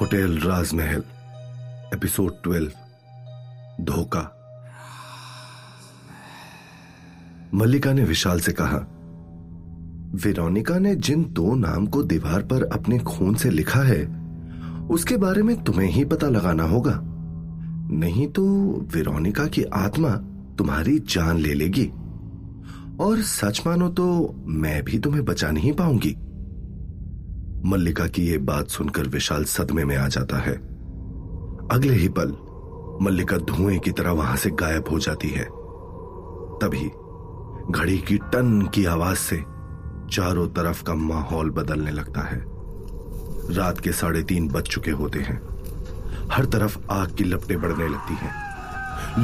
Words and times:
Hotel 0.00 0.38
राजमहल, 0.38 1.04
episode 1.94 2.32
twelve, 2.42 2.70
धोखा। 3.80 4.20
मल्लिका 7.54 7.92
ने 7.92 8.04
विशाल 8.04 8.40
से 8.40 8.52
कहा, 8.52 8.76
वेरोनिका 10.14 10.78
ने 10.78 10.94
जिन 10.96 11.24
दो 11.24 11.54
नाम 11.54 11.86
को 11.86 12.02
दीवार 12.02 12.42
पर 12.42 12.64
अपने 12.64 12.98
खून 12.98 13.34
से 13.34 13.50
लिखा 13.50 13.80
है, 13.80 14.06
उसके 14.90 15.16
बारे 15.16 15.42
में 15.42 15.64
तुम्हें 15.64 15.88
ही 15.88 16.04
पता 16.04 16.26
लगाना 16.26 16.62
होगा। 16.62 17.00
नहीं 17.92 18.28
तो 18.28 18.44
वेरोनिका 18.94 19.46
की 19.46 19.64
आत्मा 19.64 20.10
तुम्हारी 20.58 20.98
जान 20.98 21.38
ले 21.38 21.54
लेगी। 21.54 21.92
और 23.00 23.20
सच 23.20 23.62
मानो 23.66 23.88
तो 23.88 24.34
मैं 24.46 24.82
भी 24.82 24.98
तुम्हें 24.98 25.24
बचा 25.24 25.50
नहीं 25.50 25.72
पाऊँगी। 25.72 26.16
मल्लिका 27.68 28.06
की 28.06 28.26
यह 28.26 28.38
बात 28.38 28.68
सुनकर 28.68 29.02
विशाल 29.02 29.44
सदमे 29.44 29.84
में 29.84 29.96
आ 29.96 30.08
जाता 30.08 30.38
है। 30.38 30.54
अगले 31.72 31.94
ही 31.94 32.08
पल 32.08 32.36
मल्लिका 33.02 33.36
धुएँ 33.36 33.78
की 33.78 33.90
तरह 33.90 34.10
वहाँ 34.10 34.36
से 34.36 34.50
गायब 34.50 34.84
हो 34.90 34.98
जाती 34.98 35.28
है। 35.28 35.44
तभी 36.62 36.90
घड़ी 37.72 37.98
की 37.98 38.18
टन 38.18 38.68
की 38.74 38.84
आवाज़ 38.84 39.18
से 39.18 39.36
चारों 40.10 40.48
तरफ़ 40.48 40.84
का 40.84 40.94
माहौल 40.94 41.50
बदलने 41.50 41.90
लगता 41.90 42.20
है। 42.20 42.44
रात 43.56 43.80
के 43.80 43.92
साढ़े 43.92 44.22
तीन 44.22 44.48
बज 44.48 44.62
चुके 44.62 44.90
होते 44.90 45.18
हैं। 45.18 45.40
हर 46.32 46.44
तरफ़ 46.44 46.78
आग 46.90 47.14
की 47.14 47.24
लपटें 47.24 47.60
बढ़ने 47.60 47.88
लगती 47.88 48.14
हैं। 48.14 48.32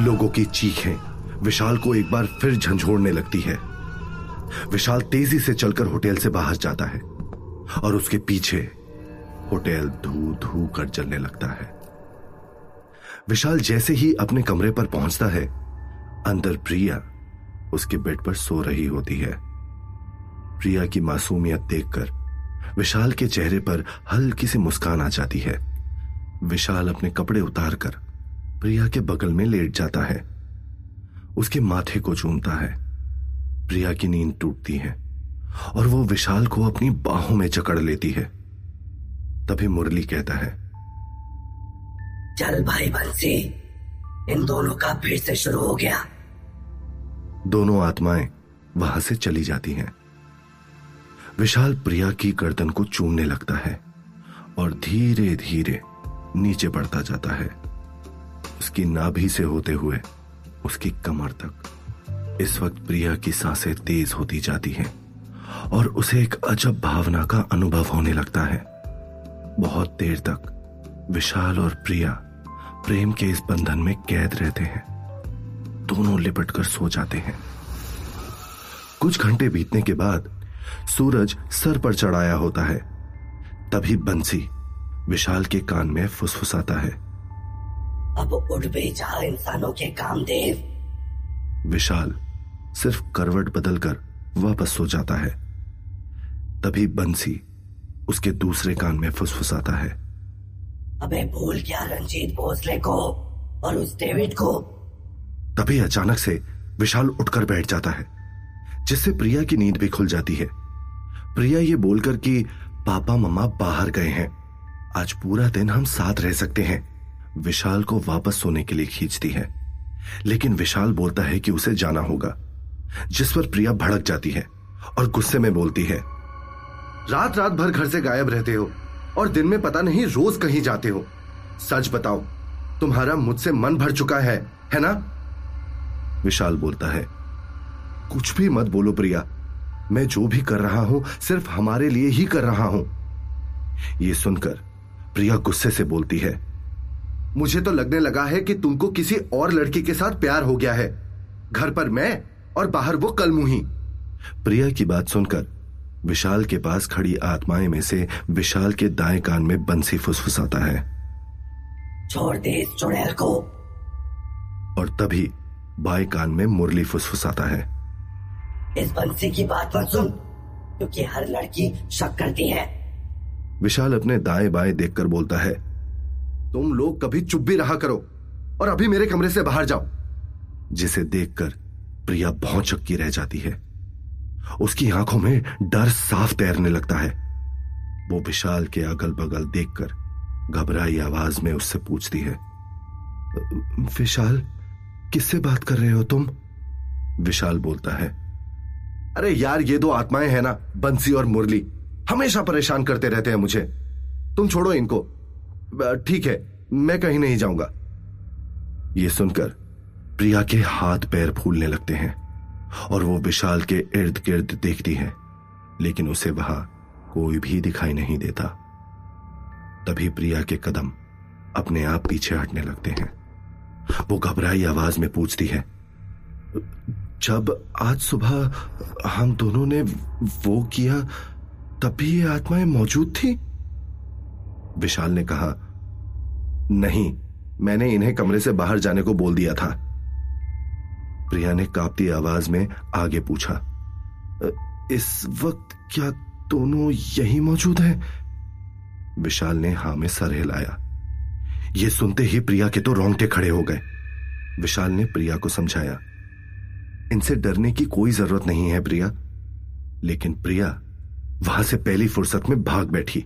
लोगों 0.05 0.27
की 0.27 0.45
चीखें 0.45 1.16
विशाल 1.43 1.77
को 1.77 1.95
एक 1.95 2.11
बार 2.11 2.25
फिर 2.25 2.55
झंझोड़ने 2.55 3.11
लगती 3.11 3.41
है। 3.41 3.57
विशाल 4.71 5.01
तेज़ी 5.01 5.39
से 5.39 5.53
चलकर 5.53 5.85
होटल 5.85 6.15
से 6.15 6.29
बाहर 6.29 6.55
जाता 6.55 6.85
है 6.85 6.99
और 7.83 7.95
उसके 7.95 8.17
पीछे 8.17 8.57
होटल 9.51 9.89
धू 10.03 10.33
धू 10.33 10.67
कर 10.67 10.89
जलने 10.89 11.17
लगता 11.17 11.47
है। 11.47 11.79
विशाल 13.29 13.59
जैसे 13.59 13.93
ही 13.93 14.13
अपने 14.13 14.41
कमरे 14.41 14.71
पर 14.71 14.85
पहुँचता 14.85 15.25
है, 15.25 15.45
अंदर 16.27 16.57
प्रिया 16.57 17.01
उसके 17.73 17.97
बेड 17.97 18.21
पर 18.21 18.33
सो 18.33 18.61
रही 18.61 18.85
होती 18.85 19.19
है। 19.19 19.37
प्रिया 20.59 20.85
की 20.85 21.01
मासूमियत 21.01 21.61
देखकर 21.61 22.09
विशाल 22.77 23.11
के 23.11 23.27
चेहरे 23.27 23.59
पर 23.59 23.83
हल्की 24.13 24.47
सी 24.47 24.57
मुस्कान 24.57 25.01
आ 25.01 25.09
जाती 25.09 25.39
है। 25.39 25.59
विशाल 26.43 26.89
अपने 26.89 27.09
कपड़े 27.09 27.41
उतारकर 27.41 27.95
प्रिया 28.61 28.87
के 28.87 28.99
बगल 28.99 29.29
में 29.29 29.45
लेट 29.45 29.75
जाता 29.75 30.01
है। 30.01 30.36
उसके 31.37 31.59
माथे 31.59 31.99
को 31.99 32.15
चूमता 32.15 32.51
है। 32.51 32.87
प्रिया 33.67 33.93
की 33.93 34.07
नींद 34.07 34.37
टूटती 34.41 34.77
है 34.77 34.95
और 35.75 35.87
वो 35.87 36.03
विशाल 36.03 36.47
को 36.47 36.63
अपनी 36.63 36.89
बाहों 36.89 37.35
में 37.35 37.47
जकड़ 37.47 37.79
लेती 37.79 38.11
है। 38.11 38.23
तभी 39.47 39.67
मुरली 39.67 40.03
कहता 40.03 40.33
है 40.33 40.67
चल 42.39 42.63
भाई 42.63 42.89
बंसी 42.89 43.35
इन 44.29 44.45
दोनों 44.45 44.75
का 44.75 44.93
फिर 44.93 45.17
से 45.19 45.35
शुरू 45.35 45.59
हो 45.59 45.75
गया। 45.75 46.05
दोनों 47.47 47.81
आत्माएँ 47.81 48.27
वहाँ 48.77 48.99
से 48.99 49.15
चली 49.15 49.43
जाती 49.43 49.71
हैं। 49.73 49.91
विशाल 51.39 51.75
प्रिया 51.75 52.11
की 52.11 52.31
गर्दन 52.31 52.69
को 52.69 52.83
चूमने 52.83 53.23
लगता 53.23 53.57
है 53.57 53.79
और 54.57 54.73
धीरे 54.73 55.35
धीरे 55.35 55.81
नीचे 56.35 56.67
बढ़ता 56.67 57.01
जाता 57.01 57.35
है। 57.35 57.47
उसकी 58.59 58.85
नाभि 58.85 59.29
से 59.29 59.43
होते 59.43 59.73
हुए 59.73 59.99
उसकी 60.67 60.89
कमर 61.05 61.31
तक। 61.31 62.37
इस 62.41 62.59
वक्त 62.61 62.77
प्रिया 62.87 63.15
की 63.15 63.31
साँसें 63.31 63.75
तेज 63.75 64.13
होती 64.13 64.39
जाती 64.39 64.71
हैं 64.71 64.93
और 65.69 65.87
उसे 65.87 66.21
एक 66.21 66.35
अजब 66.45 66.79
भावना 66.79 67.25
का 67.25 67.37
अनुभव 67.51 67.83
होने 67.83 68.13
लगता 68.13 68.41
है। 68.41 68.65
बहुत 69.59 69.97
देर 69.99 70.19
तक 70.19 70.53
विशाल 71.11 71.59
और 71.59 71.75
प्रिया 71.85 72.11
प्रेम 72.87 73.11
के 73.11 73.25
इस 73.25 73.41
बंधन 73.49 73.79
में 73.79 73.95
कैद 73.95 74.35
रहते 74.35 74.63
हैं। 74.63 74.83
दोनों 75.87 76.19
लिपट 76.21 76.51
कर 76.51 76.63
सो 76.63 76.89
जाते 76.89 77.17
हैं। 77.17 77.37
कुछ 78.99 79.19
घंटे 79.19 79.49
बीतने 79.49 79.81
के 79.81 79.93
बाद 79.93 80.29
सूरज 80.97 81.37
सर 81.51 81.77
पर 81.77 81.93
चढ़ाया 81.93 82.33
होता 82.33 82.63
है। 82.63 82.77
तभी 83.73 83.97
बंसी 83.97 84.47
विशाल 85.09 85.45
के 85.45 85.59
कान 85.59 85.87
में 85.87 86.07
फुसफुसाता 86.07 86.79
है। 86.79 87.06
अब 88.17 88.33
उठ 88.33 88.65
भी 88.65 88.91
जा 88.91 89.21
इंसानों 89.21 89.71
के 89.71 89.85
काम 89.85 90.23
देव 90.23 90.73
विशाल 91.67 92.13
सिर्फ़ 92.73 93.03
करवट 93.15 93.57
बदलकर 93.57 93.97
वापस 94.37 94.69
सो 94.69 94.87
जाता 94.87 95.15
है। 95.15 95.29
तभी 96.61 96.87
बंसी 96.87 97.41
उसके 98.09 98.31
दूसरे 98.31 98.75
कान 98.75 98.95
में 98.95 99.11
फुसफुसाता 99.11 99.77
है। 99.77 99.89
अबे 101.01 101.25
भूल 101.25 101.57
गया 101.57 101.83
रंजीत 101.83 102.35
भोसले 102.35 102.77
को 102.77 102.95
और 103.63 103.75
उस 103.75 103.95
डेविड 103.95 104.33
को? 104.33 104.59
तभी 105.57 105.79
अचानक 105.79 106.17
से 106.17 106.43
विशाल 106.79 107.09
उठकर 107.09 107.45
बैठ 107.45 107.67
जाता 107.67 107.89
है 107.89 108.05
जिससे 108.85 109.11
प्रिया 109.11 109.43
की 109.43 109.57
नींद 109.57 109.77
भी 109.77 109.87
खुल 109.87 110.07
जाती 110.07 110.35
है। 110.35 110.47
प्रिया 111.35 111.59
ये 111.59 111.75
बोलकर 111.75 112.17
कि 112.17 112.45
पापा 112.87 113.15
मम्मा 113.15 113.47
बाहर 113.47 113.89
गए 113.89 114.09
हैं। 114.09 114.29
आज 114.97 115.11
पूरा 115.13 115.49
दिन 115.49 115.69
हम 115.69 115.83
साथ 115.83 116.13
रह 116.19 116.31
सकते 116.31 116.63
हैं। 116.63 116.96
विशाल 117.37 117.83
को 117.83 117.99
वापस 117.99 118.35
सोने 118.35 118.63
के 118.63 118.75
लिए 118.75 118.85
खींचती 118.85 119.29
है। 119.29 119.47
लेकिन 120.25 120.53
विशाल 120.53 120.91
बोलता 120.91 121.23
है 121.23 121.39
कि 121.39 121.51
उसे 121.51 121.73
जाना 121.75 121.99
होगा, 121.99 122.35
जिस 123.07 123.31
पर 123.31 123.47
प्रिया 123.47 123.73
भड़क 123.73 124.01
जाती 124.01 124.31
है 124.31 124.45
और 124.97 125.09
गुस्से 125.09 125.39
में 125.39 125.53
बोलती 125.53 125.83
है 125.83 126.01
रात 127.11 127.37
रात 127.37 127.51
भर 127.51 127.71
घर 127.71 127.87
से 127.87 128.01
गायब 128.01 128.29
रहते 128.29 128.53
हो 128.53 128.69
और 129.17 129.29
दिन 129.29 129.47
में 129.47 129.61
पता 129.61 129.81
नहीं 129.81 130.05
रोज 130.05 130.37
कहीं 130.37 130.61
जाते 130.61 130.89
हो। 130.89 131.05
सच 131.59 131.89
बताओ, 131.93 132.23
तुम्हारा 132.81 133.15
मुझसे 133.15 133.51
मन 133.51 133.77
भर 133.77 133.91
चुका 133.91 134.19
है 134.19 134.35
है 134.73 134.79
ना? 134.79 134.91
विशाल 136.23 136.55
बोलता 136.55 136.87
है, 136.87 137.05
कुछ 138.11 138.35
भी 138.37 138.49
मत 138.49 138.65
बोलो 138.65 138.93
प्रिया, 138.93 139.23
मैं 139.91 140.07
जो 140.07 140.27
भी 140.27 140.41
कर 140.41 140.59
रहा 140.59 140.81
हूँ 140.81 141.03
सिर्फ़ 141.21 141.49
हमारे 141.49 141.89
लिए 141.89 142.07
ही 142.07 142.25
कर 142.25 142.43
रहा 142.43 142.65
हूँ। 142.65 142.85
यह 144.01 144.13
सुनकर 144.13 144.59
प्रिया 145.15 145.35
गुस्से 145.35 145.71
से 145.71 145.83
बोलती 145.83 146.17
है 146.17 146.46
मुझे 147.35 147.61
तो 147.61 147.71
लगने 147.71 147.99
लगा 147.99 148.23
है 148.23 148.39
कि 148.41 148.53
तुमको 148.53 148.87
किसी 148.87 149.15
और 149.33 149.51
लड़की 149.51 149.81
के 149.81 149.93
साथ 149.93 150.11
प्यार 150.11 150.43
हो 150.43 150.55
गया 150.55 150.73
है। 150.73 150.87
घर 151.51 151.69
पर 151.71 151.89
मैं 151.89 152.21
और 152.57 152.67
बाहर 152.67 152.95
वो 152.95 153.11
कलमुही 153.11 153.61
प्रिया 154.43 154.69
की 154.69 154.85
बात 154.85 155.07
सुनकर 155.07 155.45
विशाल 156.05 156.45
के 156.45 156.57
पास 156.57 156.87
खड़ी 156.87 157.15
आत्माएँ 157.15 157.67
में 157.67 157.81
से 157.81 158.07
विशाल 158.29 158.73
के 158.73 158.89
दाएँ 158.89 159.19
कान 159.19 159.43
में 159.43 159.65
बंसी 159.65 159.97
फुसफुसाता 159.97 160.65
है। 160.65 160.79
छोड़ 162.09 162.37
दे 162.37 162.49
इस 162.49 162.69
चुड़ैल 162.79 163.13
को। 163.13 163.33
और 164.81 164.89
तभी 165.01 165.29
बाएँ 165.79 166.05
कान 166.05 166.29
में 166.29 166.45
मुरली 166.45 166.83
फुसफुसाता 166.83 167.43
है। 167.43 167.59
इस 168.77 168.91
बंसी 168.91 169.31
की 169.31 169.43
बात 169.43 169.71
मत 169.75 169.87
सुन 169.87 170.09
क्योंकि 170.77 171.03
हर 171.03 171.27
लड़की 171.27 171.73
शक 171.91 172.15
करती 172.19 172.49
है। 172.49 172.65
विशाल 173.61 173.93
अपने 173.93 174.17
दाएँ 174.17 174.49
बाएँ 174.49 174.73
देखकर 174.73 175.07
बोलता 175.07 175.37
है 175.37 175.66
तुम 176.57 176.73
लोग 176.73 177.01
कभी 177.01 177.21
चुप 177.21 177.41
भी 177.41 177.55
रहा 177.55 177.75
करो 177.75 177.95
और 178.61 178.67
अभी 178.67 178.87
मेरे 178.87 179.05
कमरे 179.05 179.29
से 179.29 179.41
बाहर 179.41 179.65
जाओ। 179.65 179.87
जिसे 180.71 181.03
देखकर 181.03 181.49
प्रिया 182.05 182.31
भौचक्की 182.31 182.95
रह 182.95 183.09
जाती 183.09 183.37
है। 183.37 183.61
उसकी 184.61 184.89
आँखों 184.91 185.19
में 185.19 185.43
डर 185.61 185.89
साफ़ 185.89 186.33
तैरने 186.33 186.69
लगता 186.69 186.97
है। 186.97 187.09
वो 188.11 188.19
विशाल 188.19 188.65
के 188.65 188.81
अगल 188.81 189.11
बगल 189.11 189.45
देखकर 189.45 189.85
घबराई 190.53 190.99
आवाज़ 190.99 191.41
में 191.41 191.53
उससे 191.53 191.79
पूछती 191.79 192.19
है, 192.19 192.37
विशाल, 193.99 194.41
किससे 195.13 195.39
बात 195.39 195.63
कर 195.63 195.77
रहे 195.77 195.91
हो 195.91 196.03
तुम? 196.03 196.29
विशाल 197.19 197.59
बोलता 197.59 197.95
है, 197.95 198.07
अरे 199.17 199.29
यार, 199.29 199.61
ये 199.61 199.77
दो 199.77 199.89
आत्माएँ 199.89 200.29
हैं 200.29 200.41
ना, 200.41 200.57
बंसी 200.77 201.11
और 201.11 201.25
मुरली। 201.25 201.65
हमेशा 202.09 202.41
परेशान 202.41 202.83
करते 202.83 203.09
रहते 203.09 203.29
हैं 203.29 203.37
मुझे। 203.37 203.61
तुम 204.37 204.47
छोड़ो 204.47 204.73
इनको। 204.73 205.13
ठीक 206.07 206.25
है 206.25 206.56
मैं 206.67 206.99
कहीं 206.99 207.19
नहीं 207.19 207.37
जाऊँगा। 207.37 207.71
ये 208.97 209.09
सुनकर 209.09 209.49
प्रिया 210.17 210.41
के 210.43 210.57
हाथ 210.57 210.99
पैर 210.99 211.31
फूलने 211.33 211.67
लगते 211.67 211.93
हैं 211.93 212.13
और 212.91 213.03
वो 213.03 213.17
विशाल 213.17 213.61
के 213.61 213.75
इर्द 213.95 214.21
गिर्द 214.25 214.59
देखती 214.63 214.93
है, 214.93 215.13
लेकिन 215.81 216.09
उसे 216.09 216.31
वहाँ 216.31 216.59
कोई 217.13 217.39
भी 217.39 217.59
दिखाई 217.61 217.93
नहीं 217.93 218.17
देता। 218.17 218.43
तभी 219.87 220.09
प्रिया 220.09 220.41
के 220.41 220.55
कदम 220.55 220.91
अपने 221.55 221.83
आप 221.83 222.07
पीछे 222.07 222.35
हटने 222.35 222.61
लगते 222.61 222.91
हैं। 222.91 223.11
वो 224.09 224.17
घबराई 224.19 224.63
आवाज़ 224.63 224.99
में 224.99 225.09
पूछती 225.09 225.47
है, 225.47 225.63
जब 227.21 227.65
आज 227.81 227.99
सुबह 227.99 228.51
हम 229.07 229.35
दोनों 229.35 229.65
ने 229.65 229.81
वो 229.81 230.63
किया 230.63 230.99
तभी 231.81 232.11
ये 232.11 232.27
आत्माएँ 232.27 232.65
मौजूद 232.65 233.13
थी? 233.15 233.33
विशाल 234.77 235.11
ने 235.11 235.23
कहा 235.23 235.47
नहीं, 236.71 237.15
मैंने 237.61 237.89
इन्हें 237.89 238.13
कमरे 238.15 238.39
से 238.39 238.51
बाहर 238.51 238.79
जाने 238.79 239.01
को 239.01 239.13
बोल 239.13 239.35
दिया 239.35 239.53
था। 239.53 239.67
प्रिया 241.29 241.53
ने 241.53 241.65
कांपती 241.65 242.07
आवाज़ 242.09 242.49
में 242.51 242.67
आगे 242.95 243.19
पूछा 243.19 243.53
इस 244.91 245.25
वक्त 245.43 245.75
क्या 245.91 246.09
दोनों 246.49 246.91
यही 246.91 247.39
मौजूद 247.39 247.79
हैं? 247.81 248.01
विशाल 249.19 249.57
ने 249.57 249.71
हा 249.73 249.93
में 249.95 250.07
सर 250.07 250.33
हिलाया 250.33 250.77
यह 251.77 251.89
सुनते 251.89 252.23
ही 252.23 252.39
प्रिया 252.39 252.67
के 252.69 252.79
तो 252.79 252.93
रोंगटे 252.93 253.27
खड़े 253.27 253.49
हो 253.49 253.61
गए। 253.61 253.79
विशाल 254.61 254.91
ने 254.91 255.05
प्रिया 255.05 255.35
को 255.35 255.49
समझाया, 255.49 255.97
इनसे 257.11 257.35
डरने 257.35 257.71
की 257.71 257.85
कोई 257.85 258.11
ज़रूरत 258.11 258.47
नहीं 258.47 258.69
है 258.69 258.81
प्रिया। 258.83 259.11
लेकिन 260.03 260.33
प्रिया 260.33 260.67
वहाँ 261.43 261.63
से 261.63 261.77
पहली 261.77 262.07
फुर्सत 262.07 262.49
में 262.49 262.63
भाग 262.63 262.91
बैठी 262.91 263.23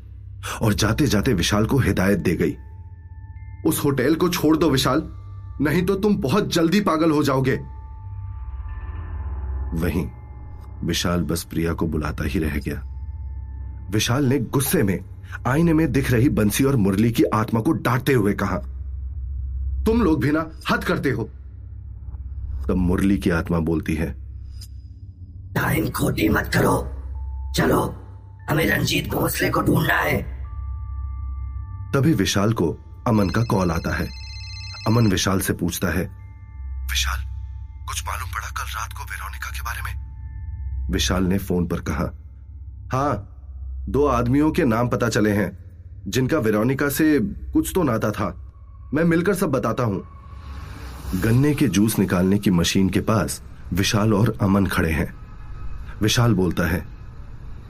और 0.62 0.74
जाते 0.74 1.08
जाते 1.08 1.34
विशाल 1.34 1.66
को 1.66 1.78
हिदायत 1.78 2.20
दे 2.20 2.36
गई। 2.36 2.56
उस 3.66 3.84
होटल 3.86 4.16
को 4.16 4.30
छोड़ 4.30 4.56
दो 4.58 4.70
विशाल। 4.70 5.04
नहीं 5.62 5.82
तो 5.86 5.96
तुम 5.96 6.16
बहुत 6.18 6.54
जल्दी 6.54 6.82
पागल 6.82 7.12
हो 7.12 7.24
जाओगे। 7.24 7.56
वहीं 9.78 10.08
विशाल 10.84 11.22
बस 11.22 11.44
प्रिया 11.44 11.74
को 11.74 11.88
बुलाता 11.88 12.24
ही 12.24 12.40
रह 12.40 12.58
गया। 12.58 12.82
विशाल 13.92 14.26
ने 14.26 14.40
गुस्से 14.40 14.84
में 14.84 15.00
आईने 15.48 15.74
में 15.74 15.92
दिख 15.92 16.12
रही 16.12 16.30
बंसी 16.30 16.64
और 16.64 16.76
मुरली 16.76 17.12
की 17.12 17.24
आत्मा 17.24 17.60
को 17.60 17.72
डांटते 17.72 18.14
हुए 18.14 18.34
कहा 18.34 18.58
तुम 19.86 20.02
लोग 20.02 20.22
भी 20.22 20.32
ना 20.32 20.46
हद 20.72 20.84
करते 20.84 21.10
हो। 21.10 21.24
तब 22.68 22.76
मुरली 22.78 23.18
की 23.18 23.30
आत्मा 23.30 23.60
बोलती 23.60 23.96
है 23.96 24.12
टाइम 25.54 25.90
खोटी 25.90 26.30
मत 26.30 26.52
करो। 26.54 26.76
चलो 27.56 27.80
हमें 28.50 28.66
रंजीत 28.70 29.10
भोसले 29.10 29.50
को 29.50 29.62
ढूंढना 29.62 29.96
है। 29.96 30.22
तभी 31.94 32.14
विशाल 32.14 32.54
को 32.54 32.68
अमन 33.08 33.30
का 33.30 33.44
कॉल 33.44 33.72
आता 33.72 33.96
है। 33.96 34.08
अमन 34.88 35.08
विशाल 35.08 35.40
से 35.40 35.54
पूछता 35.54 35.88
है। 35.88 36.04
विशाल 36.90 37.20
कुछ 37.88 38.04
मालूम 38.08 38.30
पड़ा 38.30 38.50
कल 38.50 38.64
रात 38.64 38.94
को 38.94 39.04
वेरोनिका 39.04 39.50
के 39.50 39.62
बारे 39.62 39.82
में? 39.82 40.90
विशाल 40.92 41.24
ने 41.24 41.38
फ़ोन 41.38 41.68
पर 41.68 41.80
कहा 41.80 42.12
हाँ 42.92 43.28
दो 43.90 44.06
आदमियों 44.06 44.52
के 44.52 44.66
नाम 44.66 44.90
पता 44.90 45.10
चले 45.10 45.32
हैं 45.32 45.52
जिनका 46.08 46.38
वेरोनिका 46.38 46.90
से 46.90 47.20
कुछ 47.54 47.72
तो 47.76 47.84
नाता 47.84 48.12
था। 48.12 48.30
मैं 48.94 49.04
मिलकर 49.04 49.34
सब 49.34 49.52
बताता 49.52 49.84
हूँ। 49.84 50.04
गन्ने 51.22 51.54
के 51.54 51.68
जूस 51.68 52.00
निकालने 52.00 52.40
की 52.40 52.52
मशीन 52.52 52.90
के 52.90 53.00
पास 53.02 53.42
विशाल 53.74 54.14
और 54.14 54.38
अमन 54.42 54.66
खड़े 54.66 54.92
हैं। 54.92 55.14
विशाल 56.02 56.34
बोलता 56.34 56.64
है 56.64 56.86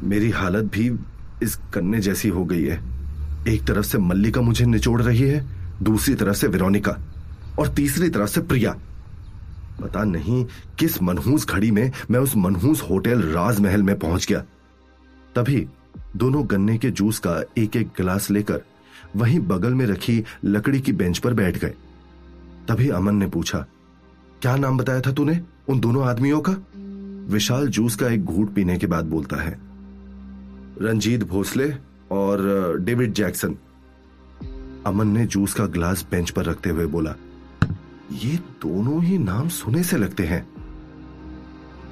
मेरी 0.03 0.29
हालत 0.29 0.71
भी 0.71 0.91
इस 1.43 1.59
गन्ने 1.73 1.99
जैसी 1.99 2.29
हो 2.29 2.45
गई 2.45 2.63
है। 2.63 3.00
एक 3.47 3.63
तरफ़ 3.63 3.85
से 3.85 3.97
मल्लिका 3.97 4.41
मुझे 4.41 4.65
निचोड़ 4.65 5.01
रही 5.01 5.21
है, 5.21 5.45
दूसरी 5.83 6.15
तरफ़ 6.15 6.35
से 6.35 6.47
विरोनिका, 6.47 6.97
और 7.59 7.67
तीसरी 7.67 8.09
तरफ़ 8.09 8.29
से 8.29 8.41
प्रिया। 8.41 8.75
पता 9.81 10.03
नहीं 10.03 10.45
किस 10.79 11.01
मनहूस 11.03 11.47
घड़ी 11.47 11.71
में 11.71 11.91
मैं 12.11 12.19
उस 12.19 12.35
मनहूस 12.37 12.81
होटल 12.81 13.21
राजमहल 13.23 13.83
में 13.83 13.97
पहुँच 13.99 14.25
गया। 14.25 14.43
तभी 15.35 15.67
दोनों 16.15 16.43
गन्ने 16.51 16.77
के 16.77 16.91
जूस 16.91 17.19
का 17.19 17.41
एक 17.57 17.75
एक 17.75 17.87
गिलास 17.87 18.29
लेकर 18.31 18.61
वहीं 19.15 19.39
बगल 19.39 19.73
में 19.73 19.85
रखी 19.85 20.23
लकड़ी 20.45 20.79
की 20.81 20.91
बेंच 20.93 21.17
पर 21.17 21.33
बैठ 21.33 21.57
गए। 21.57 21.73
तभी 22.67 22.89
अमन 22.89 23.15
ने 23.15 23.27
पूछा, 23.27 23.65
क्या 24.41 24.55
नाम 24.55 24.77
बताया 24.77 25.01
था 25.01 25.11
तूने 25.11 25.39
उन 25.69 25.79
दोनों 25.79 26.05
आदमियों 26.05 26.41
का? 26.41 26.55
विशाल 27.29 27.67
जूस 27.67 27.95
का 27.95 28.07
एक 28.07 28.25
घूट 28.25 28.53
पीने 28.53 28.77
के 28.77 28.87
बाद 28.87 29.05
बोलता 29.05 29.37
है, 29.37 29.57
रंजीत 30.81 31.23
भोसले 31.23 31.73
और 32.11 32.77
डेविड 32.79 33.13
जैक्सन। 33.13 33.55
अमन 34.85 35.07
ने 35.07 35.25
जूस 35.25 35.53
का 35.53 35.65
ग्लास 35.67 36.05
बेंच 36.11 36.29
पर 36.29 36.45
रखते 36.45 36.69
हुए 36.69 36.85
बोला, 36.85 37.15
ये 38.13 38.35
दोनों 38.61 39.01
ही 39.03 39.17
नाम 39.17 39.49
सुने 39.49 39.83
से 39.83 39.97
लगते 39.97 40.23
हैं। 40.23 40.45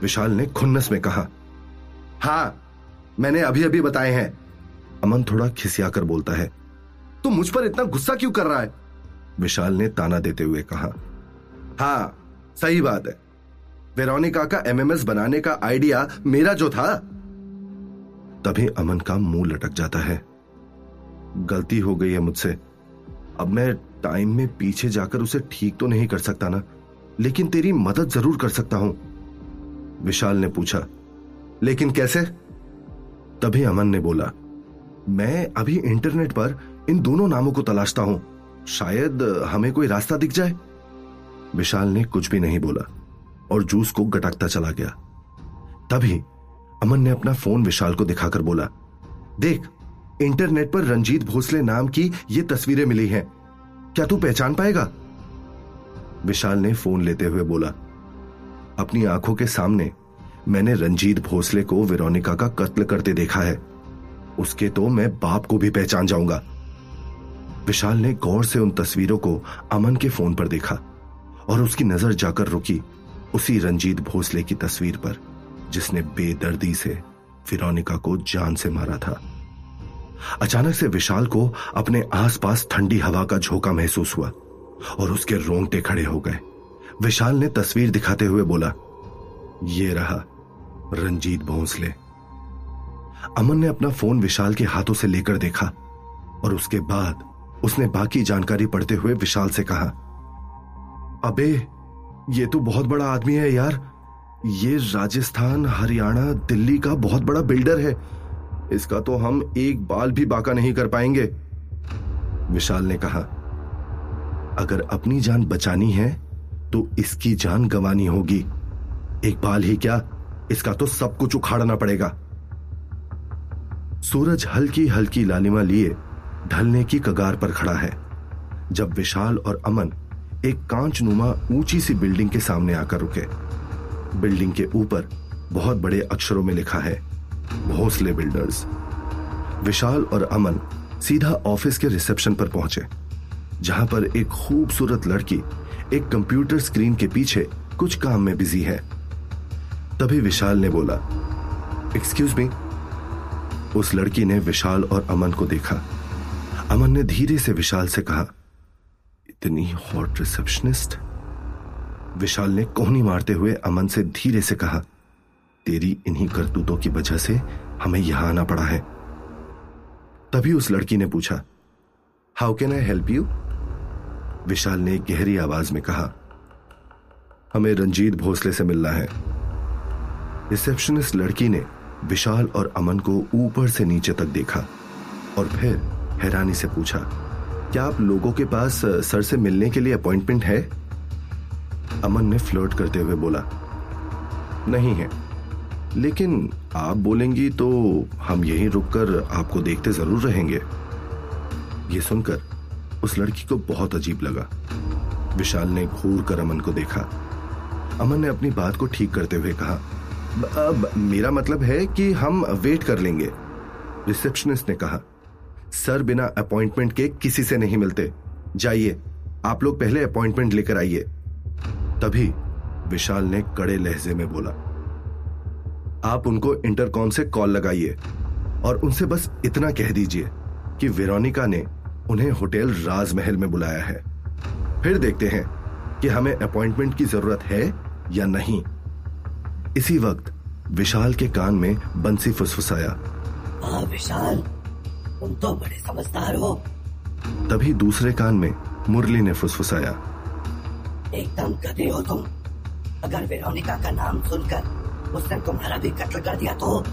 विशाल 0.02 0.32
ने 0.32 0.46
खुन्नस 0.48 0.92
में 0.92 1.00
कहा, 1.02 1.28
हाँ, 2.22 2.56
मैंने 3.20 3.42
अभी 3.42 3.64
अभी 3.64 3.82
बताए 3.82 4.12
हैं। 4.12 4.34
अमन 5.04 5.24
थोड़ा 5.24 5.48
खिसिया 5.50 5.90
कर 5.90 6.04
बोलता 6.04 6.34
है 6.34 6.52
तो 7.24 7.30
मुझ 7.30 7.50
पर 7.50 7.66
इतना 7.66 7.84
गुस्सा 7.86 8.16
क्यों 8.16 8.32
कर 8.32 8.46
रहा 8.46 8.60
है? 8.62 8.74
विशाल 9.40 9.74
ने 9.74 9.88
ताना 9.90 10.20
देते 10.20 10.44
हुए 10.44 10.62
कहा, 10.64 10.94
हाँ, 11.80 12.16
सही 12.58 12.82
बात 12.82 13.08
है। 13.08 13.18
वेरोनिका 13.98 14.44
का 14.44 14.62
एमएमएस 14.68 15.04
बनाने 15.04 15.40
का 15.40 15.58
आइडिया 15.64 16.08
मेरा 16.26 16.54
जो 16.54 16.70
था 16.70 16.88
तभी 18.46 18.68
अमन 18.70 19.00
का 19.00 19.18
मुँह 19.18 19.46
लटक 19.46 19.74
जाता 19.74 20.00
है। 20.00 20.22
गलती 21.46 21.80
हो 21.80 21.96
गई 21.96 22.12
है 22.12 22.20
मुझसे। 22.20 22.50
अब 23.40 23.48
मैं 23.48 23.74
टाइम 24.04 24.36
में 24.36 24.48
पीछे 24.58 24.90
जाकर 24.90 25.22
उसे 25.22 25.40
ठीक 25.52 25.76
तो 25.78 25.88
नहीं 25.88 26.08
कर 26.08 26.18
सकता 26.20 26.50
ना, 26.50 26.62
लेकिन 27.20 27.48
तेरी 27.48 27.72
मदद 27.74 28.10
ज़रूर 28.10 28.38
कर 28.38 28.50
सकता 28.50 28.78
हूँ। 28.78 28.98
विशाल 30.04 30.38
ने 30.38 30.48
पूछा, 30.48 30.86
लेकिन 31.64 31.92
कैसे? 31.92 32.22
तभी 33.42 33.64
अमन 33.64 33.88
ने 33.88 34.00
बोला, 34.00 34.32
मैं 35.10 35.48
अभी 35.54 35.78
इंटरनेट 35.78 36.32
पर 36.32 36.58
इन 36.90 37.00
दोनों 37.00 37.28
नामों 37.28 37.52
को 37.52 37.62
तलाशता 37.62 38.02
हूँ। 38.02 38.22
शायद 38.68 39.22
हमें 39.48 39.72
कोई 39.74 39.88
रास्ता 39.88 40.18
दिख 40.18 40.32
जाए? 40.32 40.56
विशाल 41.56 41.88
ने 41.88 42.04
कुछ 42.06 42.30
भी 42.32 42.40
नहीं 42.40 42.60
बोला 42.60 42.82
और 43.52 43.64
जूस 43.64 43.92
को 43.92 44.06
गटकता 44.06 44.48
चला 44.48 44.72
गया। 44.72 44.90
तभी 45.92 46.22
अमन 46.84 47.00
ने 47.00 47.10
अपना 47.10 47.34
फ़ोन 47.34 47.64
विशाल 47.66 47.94
को 47.94 48.06
दिखाकर 48.06 48.42
बोला, 48.42 48.68
देख, 49.40 49.68
इंटरनेट 50.22 50.72
पर 50.72 50.84
रंजीत 50.84 51.24
भोसले 51.24 51.62
नाम 51.62 51.88
की 51.88 52.12
ये 52.32 52.42
तस्वीरें 52.42 52.86
मिली 52.86 53.08
हैं। 53.08 53.24
क्या 53.96 54.06
तू 54.06 54.18
पहचान 54.18 54.54
पाएगा? 54.54 54.90
विशाल 56.26 56.60
ने 56.60 56.74
फ़ोन 56.74 57.02
लेते 57.02 57.26
हुए 57.26 57.44
बोला, 57.44 57.68
अपनी 58.80 59.06
आँखों 59.06 59.36
के 59.36 59.48
सामने 59.48 59.92
मैंने 60.48 60.74
रंजीत 60.74 61.20
भोसले 61.28 61.64
को 61.64 61.84
विरोनिका 61.84 62.36
का 62.36 62.48
कत्ल 62.60 62.84
करते 62.84 63.14
देखा 63.14 63.42
है। 63.42 63.60
उसके 64.40 64.70
तो 64.70 64.88
मैं 64.88 65.10
बाप 65.12 65.46
को 65.46 65.58
भी 65.58 65.70
पहचान 65.70 66.08
जाऊँगा। 66.08 66.42
विशाल 67.68 67.98
ने 67.98 68.14
गौर 68.14 68.46
से 68.46 68.60
उन 68.60 68.70
तस्वीरों 68.72 69.18
को 69.18 69.36
अमन 69.72 69.96
के 69.96 70.10
फ़ोन 70.10 70.36
पर 70.36 70.48
देखा 70.48 70.76
और 71.50 71.62
उसकी 71.64 71.84
नज़र 71.84 72.14
जाकर 72.14 72.48
रुकी 72.48 72.82
उसी 73.36 73.58
रंजीत 73.60 74.00
भोसले 74.02 74.44
की 74.44 74.56
तस्वीर 74.56 74.98
पर। 74.98 75.18
जिसने 75.70 76.02
बेदर्दी 76.02 76.74
से 76.74 77.00
फिरोनिका 77.48 77.96
को 77.98 78.18
जान 78.18 78.56
से 78.56 78.70
मारा 78.70 78.98
था। 78.98 79.22
अचानक 80.42 80.74
से 80.76 80.88
विशाल 80.88 81.26
को 81.26 81.48
अपने 81.76 82.04
आसपास 82.14 82.68
ठंडी 82.72 83.00
हवा 83.00 83.24
का 83.24 83.38
झोंका 83.38 83.72
महसूस 83.72 84.18
हुआ 84.18 84.32
और 85.00 85.12
उसके 85.12 85.36
रोंगटे 85.36 85.82
खड़े 85.82 86.04
हो 86.04 86.20
गए। 86.20 86.40
विशाल 87.02 87.36
ने 87.36 87.48
तस्वीर 87.48 87.90
दिखाते 87.90 88.26
हुए 88.26 88.44
बोला, 88.44 88.74
ये 89.64 89.94
रहा 89.94 90.24
रंजीत 90.94 91.44
भोंसले। 91.44 91.94
अमन 93.38 93.58
ने 93.58 93.68
अपना 93.68 93.90
फ़ोन 93.90 94.22
विशाल 94.22 94.54
के 94.54 94.64
हाथों 94.64 94.94
से 94.94 95.08
लेकर 95.08 95.38
देखा 95.38 95.66
और 96.44 96.56
उसके 96.56 96.80
बाद 96.80 97.24
उसने 97.64 97.88
बाकी 97.88 98.22
जानकारी 98.24 98.66
पढ़ते 98.66 98.96
हुए 98.96 99.14
विशाल 99.14 99.50
से 99.50 99.64
कहा, 99.64 99.86
अबे, 101.24 101.52
ये 102.30 102.46
तो 102.46 102.60
बहुत 102.60 102.86
बड़ा 102.86 103.06
आदमी 103.06 103.34
है 103.34 103.52
यार। 103.54 103.82
ये 104.40 104.76
राजस्थान, 104.78 105.66
हरियाणा, 105.68 106.22
दिल्ली 106.48 106.78
का 106.78 106.94
बहुत 106.96 107.24
बड़ा 107.24 107.42
बिल्डर 107.42 107.80
है। 107.80 107.96
इसका 108.74 109.00
तो 109.00 109.16
हम 109.18 109.42
एक 109.58 109.82
बाल 109.84 110.12
भी 110.12 110.26
बाका 110.26 110.54
नहीं 110.54 110.74
कर 110.74 110.88
पाएँगे, 110.88 111.24
विशाल 112.52 112.86
ने 112.86 112.98
कहा। 112.98 113.20
अगर 114.60 114.82
अपनी 114.92 115.20
जान 115.22 115.44
बचानी 115.46 115.92
है 115.92 116.10
तो 116.74 116.88
इसकी 117.00 117.34
जान 117.36 117.68
गंवानी 117.68 118.06
होगी। 118.06 118.40
एक 119.26 119.40
बाल 119.44 119.64
ही 119.64 119.76
क्या? 119.78 120.02
इसका 120.52 120.74
तो 120.74 120.86
सब 120.88 121.18
कुछ 121.18 121.36
उखाड़ना 121.36 121.76
पड़ेगा। 121.76 122.16
सूरज 124.04 124.46
हल्की 124.48 124.88
हल्की 124.88 125.24
लालिमा 125.26 125.62
लिए 125.62 125.96
ढलने 126.48 126.84
की 126.84 127.00
कगार 127.00 127.36
पर 127.36 127.52
खड़ा 127.52 127.74
है, 127.74 127.92
जब 128.72 128.94
विशाल 128.94 129.38
और 129.38 129.62
अमन 129.66 129.92
एक 130.46 130.66
कांचनुमा 130.66 131.34
ऊँची 131.52 131.80
सी 131.82 131.94
बिल्डिंग 131.96 132.30
के 132.30 132.40
सामने 132.40 132.74
आकर 132.74 133.00
रुके। 133.00 133.26
बिल्डिंग 134.16 134.54
के 134.54 134.66
ऊपर 134.76 135.10
बहुत 135.52 135.78
बड़े 135.78 136.02
अक्षरों 136.02 136.44
में 136.44 136.54
लिखा 136.54 136.80
है, 136.80 136.96
भोसले 137.68 138.14
बिल्डर्स। 138.14 138.66
विशाल 139.64 140.04
और 140.04 140.24
अमन 140.24 140.60
सीधा 141.02 141.32
ऑफ़िस 141.48 141.78
के 141.78 141.88
रिसेप्शन 141.88 142.34
पर 142.34 142.48
पहुँचे, 142.48 142.82
जहाँ 143.62 143.86
पर 143.86 144.06
एक 144.18 144.28
खूबसूरत 144.28 145.08
लड़की 145.08 145.42
एक 145.94 146.08
कंप्यूटर 146.08 146.60
स्क्रीन 146.60 146.96
के 146.96 147.08
पीछे 147.08 147.48
कुछ 147.80 147.96
काम 147.96 148.22
में 148.22 148.38
बिज़ी 148.38 148.62
है। 148.62 148.78
तभी 150.00 150.20
विशाल 150.20 150.58
ने 150.58 150.70
बोला 150.70 150.96
एक्सक्यूज 151.96 152.34
मी 152.34 152.50
उस 153.76 153.94
लड़की 153.96 154.26
ने 154.26 154.40
विशाल 154.40 154.84
और 154.84 155.08
अमन 155.10 155.32
को 155.32 155.46
देखा। 155.46 155.82
अमन 156.72 156.92
ने 156.92 157.04
धीरे 157.04 157.38
से 157.38 157.52
विशाल 157.54 157.88
से 157.88 158.02
कहा, 158.02 158.26
इतनी 159.30 159.72
हॉट 159.72 160.20
रिसेप्शनिस्ट? 160.20 160.98
विशाल 162.18 162.52
ने 162.52 162.64
कोहनी 162.66 163.02
मारते 163.02 163.34
हुए 163.34 163.54
अमन 163.66 163.88
से 163.88 164.04
धीरे 164.04 164.42
से 164.42 164.56
कहा, 164.56 164.80
तेरी 165.66 165.98
इन्हीं 166.08 166.28
करतूतों 166.28 166.78
की 166.78 166.90
वजह 166.90 167.18
से 167.18 167.34
हमें 167.84 168.00
यहाँ 168.00 168.28
आना 168.30 168.44
पड़ा 168.44 168.64
है। 168.64 168.80
तभी 170.34 170.54
उस 170.54 170.72
लड़की 170.72 170.98
ने 170.98 171.06
पूछा 171.08 171.42
how 172.36 172.54
can 172.54 172.74
I 172.74 172.80
help 172.80 173.10
you 173.10 173.24
Vishal 174.48 174.80
ने 174.80 174.98
गहरी 175.10 175.38
आवाज़ 175.38 175.74
में 175.74 175.82
कहा, 175.84 176.14
हमें 177.54 177.74
रंजीत 177.74 178.16
भोसले 178.16 178.52
से 178.54 178.64
मिलना 178.64 178.90
है। 178.90 179.08
रिसेप्शनिस्ट 180.52 181.16
लड़की 181.16 181.50
ने 181.50 181.64
विशाल 182.06 182.46
और 182.56 182.72
अमन 182.78 183.00
को 183.00 183.24
ऊपर 183.36 183.70
से 183.70 183.86
नीचे 183.86 184.14
तक 184.14 184.26
देखा 184.34 184.66
और 185.38 185.48
फिर 185.48 185.76
हैरानी 186.22 186.54
से 186.54 186.68
पूछा, 186.68 187.00
क्या 187.72 187.84
आप 187.84 188.02
लोगों 188.02 188.32
के 188.34 188.46
पास 188.46 188.82
सर 189.06 189.22
से 189.22 189.38
मिलने 189.38 189.70
के 189.70 189.80
लिए 189.80 189.94
अपॉइंटमेंट 189.94 190.44
है? 190.44 190.60
अमन 192.04 192.26
ने 192.26 192.38
फ्लर्ट 192.40 192.74
करते 192.74 193.00
हुए 193.00 193.16
बोला, 193.16 193.44
नहीं 194.68 194.94
है। 194.96 195.10
लेकिन 195.96 196.50
आप 196.76 196.98
बोलेंगी 196.98 197.50
तो 197.50 197.70
हम 198.20 198.44
यहीं 198.46 198.70
रुककर 198.70 199.28
आपको 199.32 199.62
देखते 199.62 199.92
ज़रूर 199.92 200.22
रहेंगे। 200.22 200.62
यह 201.92 202.02
सुनकर 202.02 202.42
उस 203.04 203.18
लड़की 203.18 203.48
को 203.48 203.58
बहुत 203.68 203.96
अजीब 203.96 204.22
लगा। 204.24 204.48
विशाल 205.38 205.70
ने 205.70 205.86
घूर 205.86 206.22
कर 206.22 206.40
अमन 206.40 206.60
को 206.60 206.72
देखा। 206.74 207.02
अमन 208.02 208.20
ने 208.20 208.28
अपनी 208.28 208.50
बात 208.52 208.76
को 208.76 208.86
ठीक 208.88 209.14
करते 209.14 209.36
हुए 209.36 209.54
कहा, 209.54 209.80
अब 210.60 210.90
मेरा 210.98 211.32
मतलब 211.32 211.64
है 211.64 211.86
कि 211.88 212.12
हम 212.14 212.46
वेट 212.56 212.84
कर 212.84 213.00
लेंगे। 213.00 213.30
रिसेप्शनिस्ट 214.08 214.70
ने 214.70 214.76
कहा, 214.76 215.00
सर 215.76 216.04
बिना 216.04 216.26
अपॉइंटमेंट 216.38 216.94
के 216.94 217.08
किसी 217.22 217.44
से 217.44 217.58
नहीं 217.58 217.78
मिलते। 217.78 218.12
जाइए, 218.56 219.00
आप 219.46 219.64
लोग 219.64 219.80
पहले 219.80 220.04
अपॉइंटमेंट 220.04 220.54
लेकर 220.54 220.78
आइए। 220.78 221.06
तभी 222.02 222.28
विशाल 222.88 223.24
ने 223.24 223.42
कड़े 223.58 223.78
लहजे 223.78 224.14
में 224.14 224.28
बोला 224.34 224.52
आप 226.06 226.28
उनको 226.28 226.54
इंटरकॉम 226.56 227.10
से 227.10 227.24
कॉल 227.26 227.50
लगाइए 227.50 227.98
और 228.66 228.82
उनसे 228.84 229.06
बस 229.06 229.30
इतना 229.46 229.72
कह 229.72 229.92
दीजिए 229.92 230.30
कि 230.80 230.88
वेरोनिका 230.88 231.46
ने 231.46 231.64
उन्हें 232.10 232.32
होटल 232.32 232.74
राजमहल 232.74 233.38
में 233.38 233.50
बुलाया 233.52 233.84
है। 233.84 234.04
फिर 234.82 234.98
देखते 234.98 235.28
हैं 235.28 235.44
कि 236.02 236.08
हमें 236.08 236.34
अपॉइंटमेंट 236.34 236.98
की 236.98 237.06
ज़रूरत 237.06 237.44
है 237.44 237.62
या 238.12 238.26
नहीं। 238.26 238.62
इसी 239.78 239.98
वक्त 239.98 240.34
विशाल 240.72 241.14
के 241.14 241.28
कान 241.28 241.56
में 241.56 241.76
बंसी 241.96 242.32
फुसफुसाया 242.32 242.98
हाँ 243.64 243.82
विशाल 243.82 244.38
तुम 245.20 245.34
तो 245.36 245.54
बड़े 245.56 245.80
समझदार 245.80 246.36
हो। 246.36 246.54
तभी 247.50 247.74
दूसरे 247.74 248.14
कान 248.14 248.36
में 248.36 248.54
मुरली 248.90 249.22
ने 249.22 249.34
फुसफुसाया 249.34 249.92
एकदम 251.16 251.54
गधे 251.54 251.90
हो 251.90 252.02
तुम। 252.02 252.26
अगर 253.04 253.26
वेरोनिका 253.26 253.76
का 253.76 253.92
नाम 253.92 254.22
सुनकर 254.24 254.80
उसने 255.14 255.42
तुम्हारा 255.42 255.78
भी 255.78 255.90
कत्ल 255.90 256.20
कर 256.20 256.36
दिया 256.36 256.54
तो? 256.54 256.84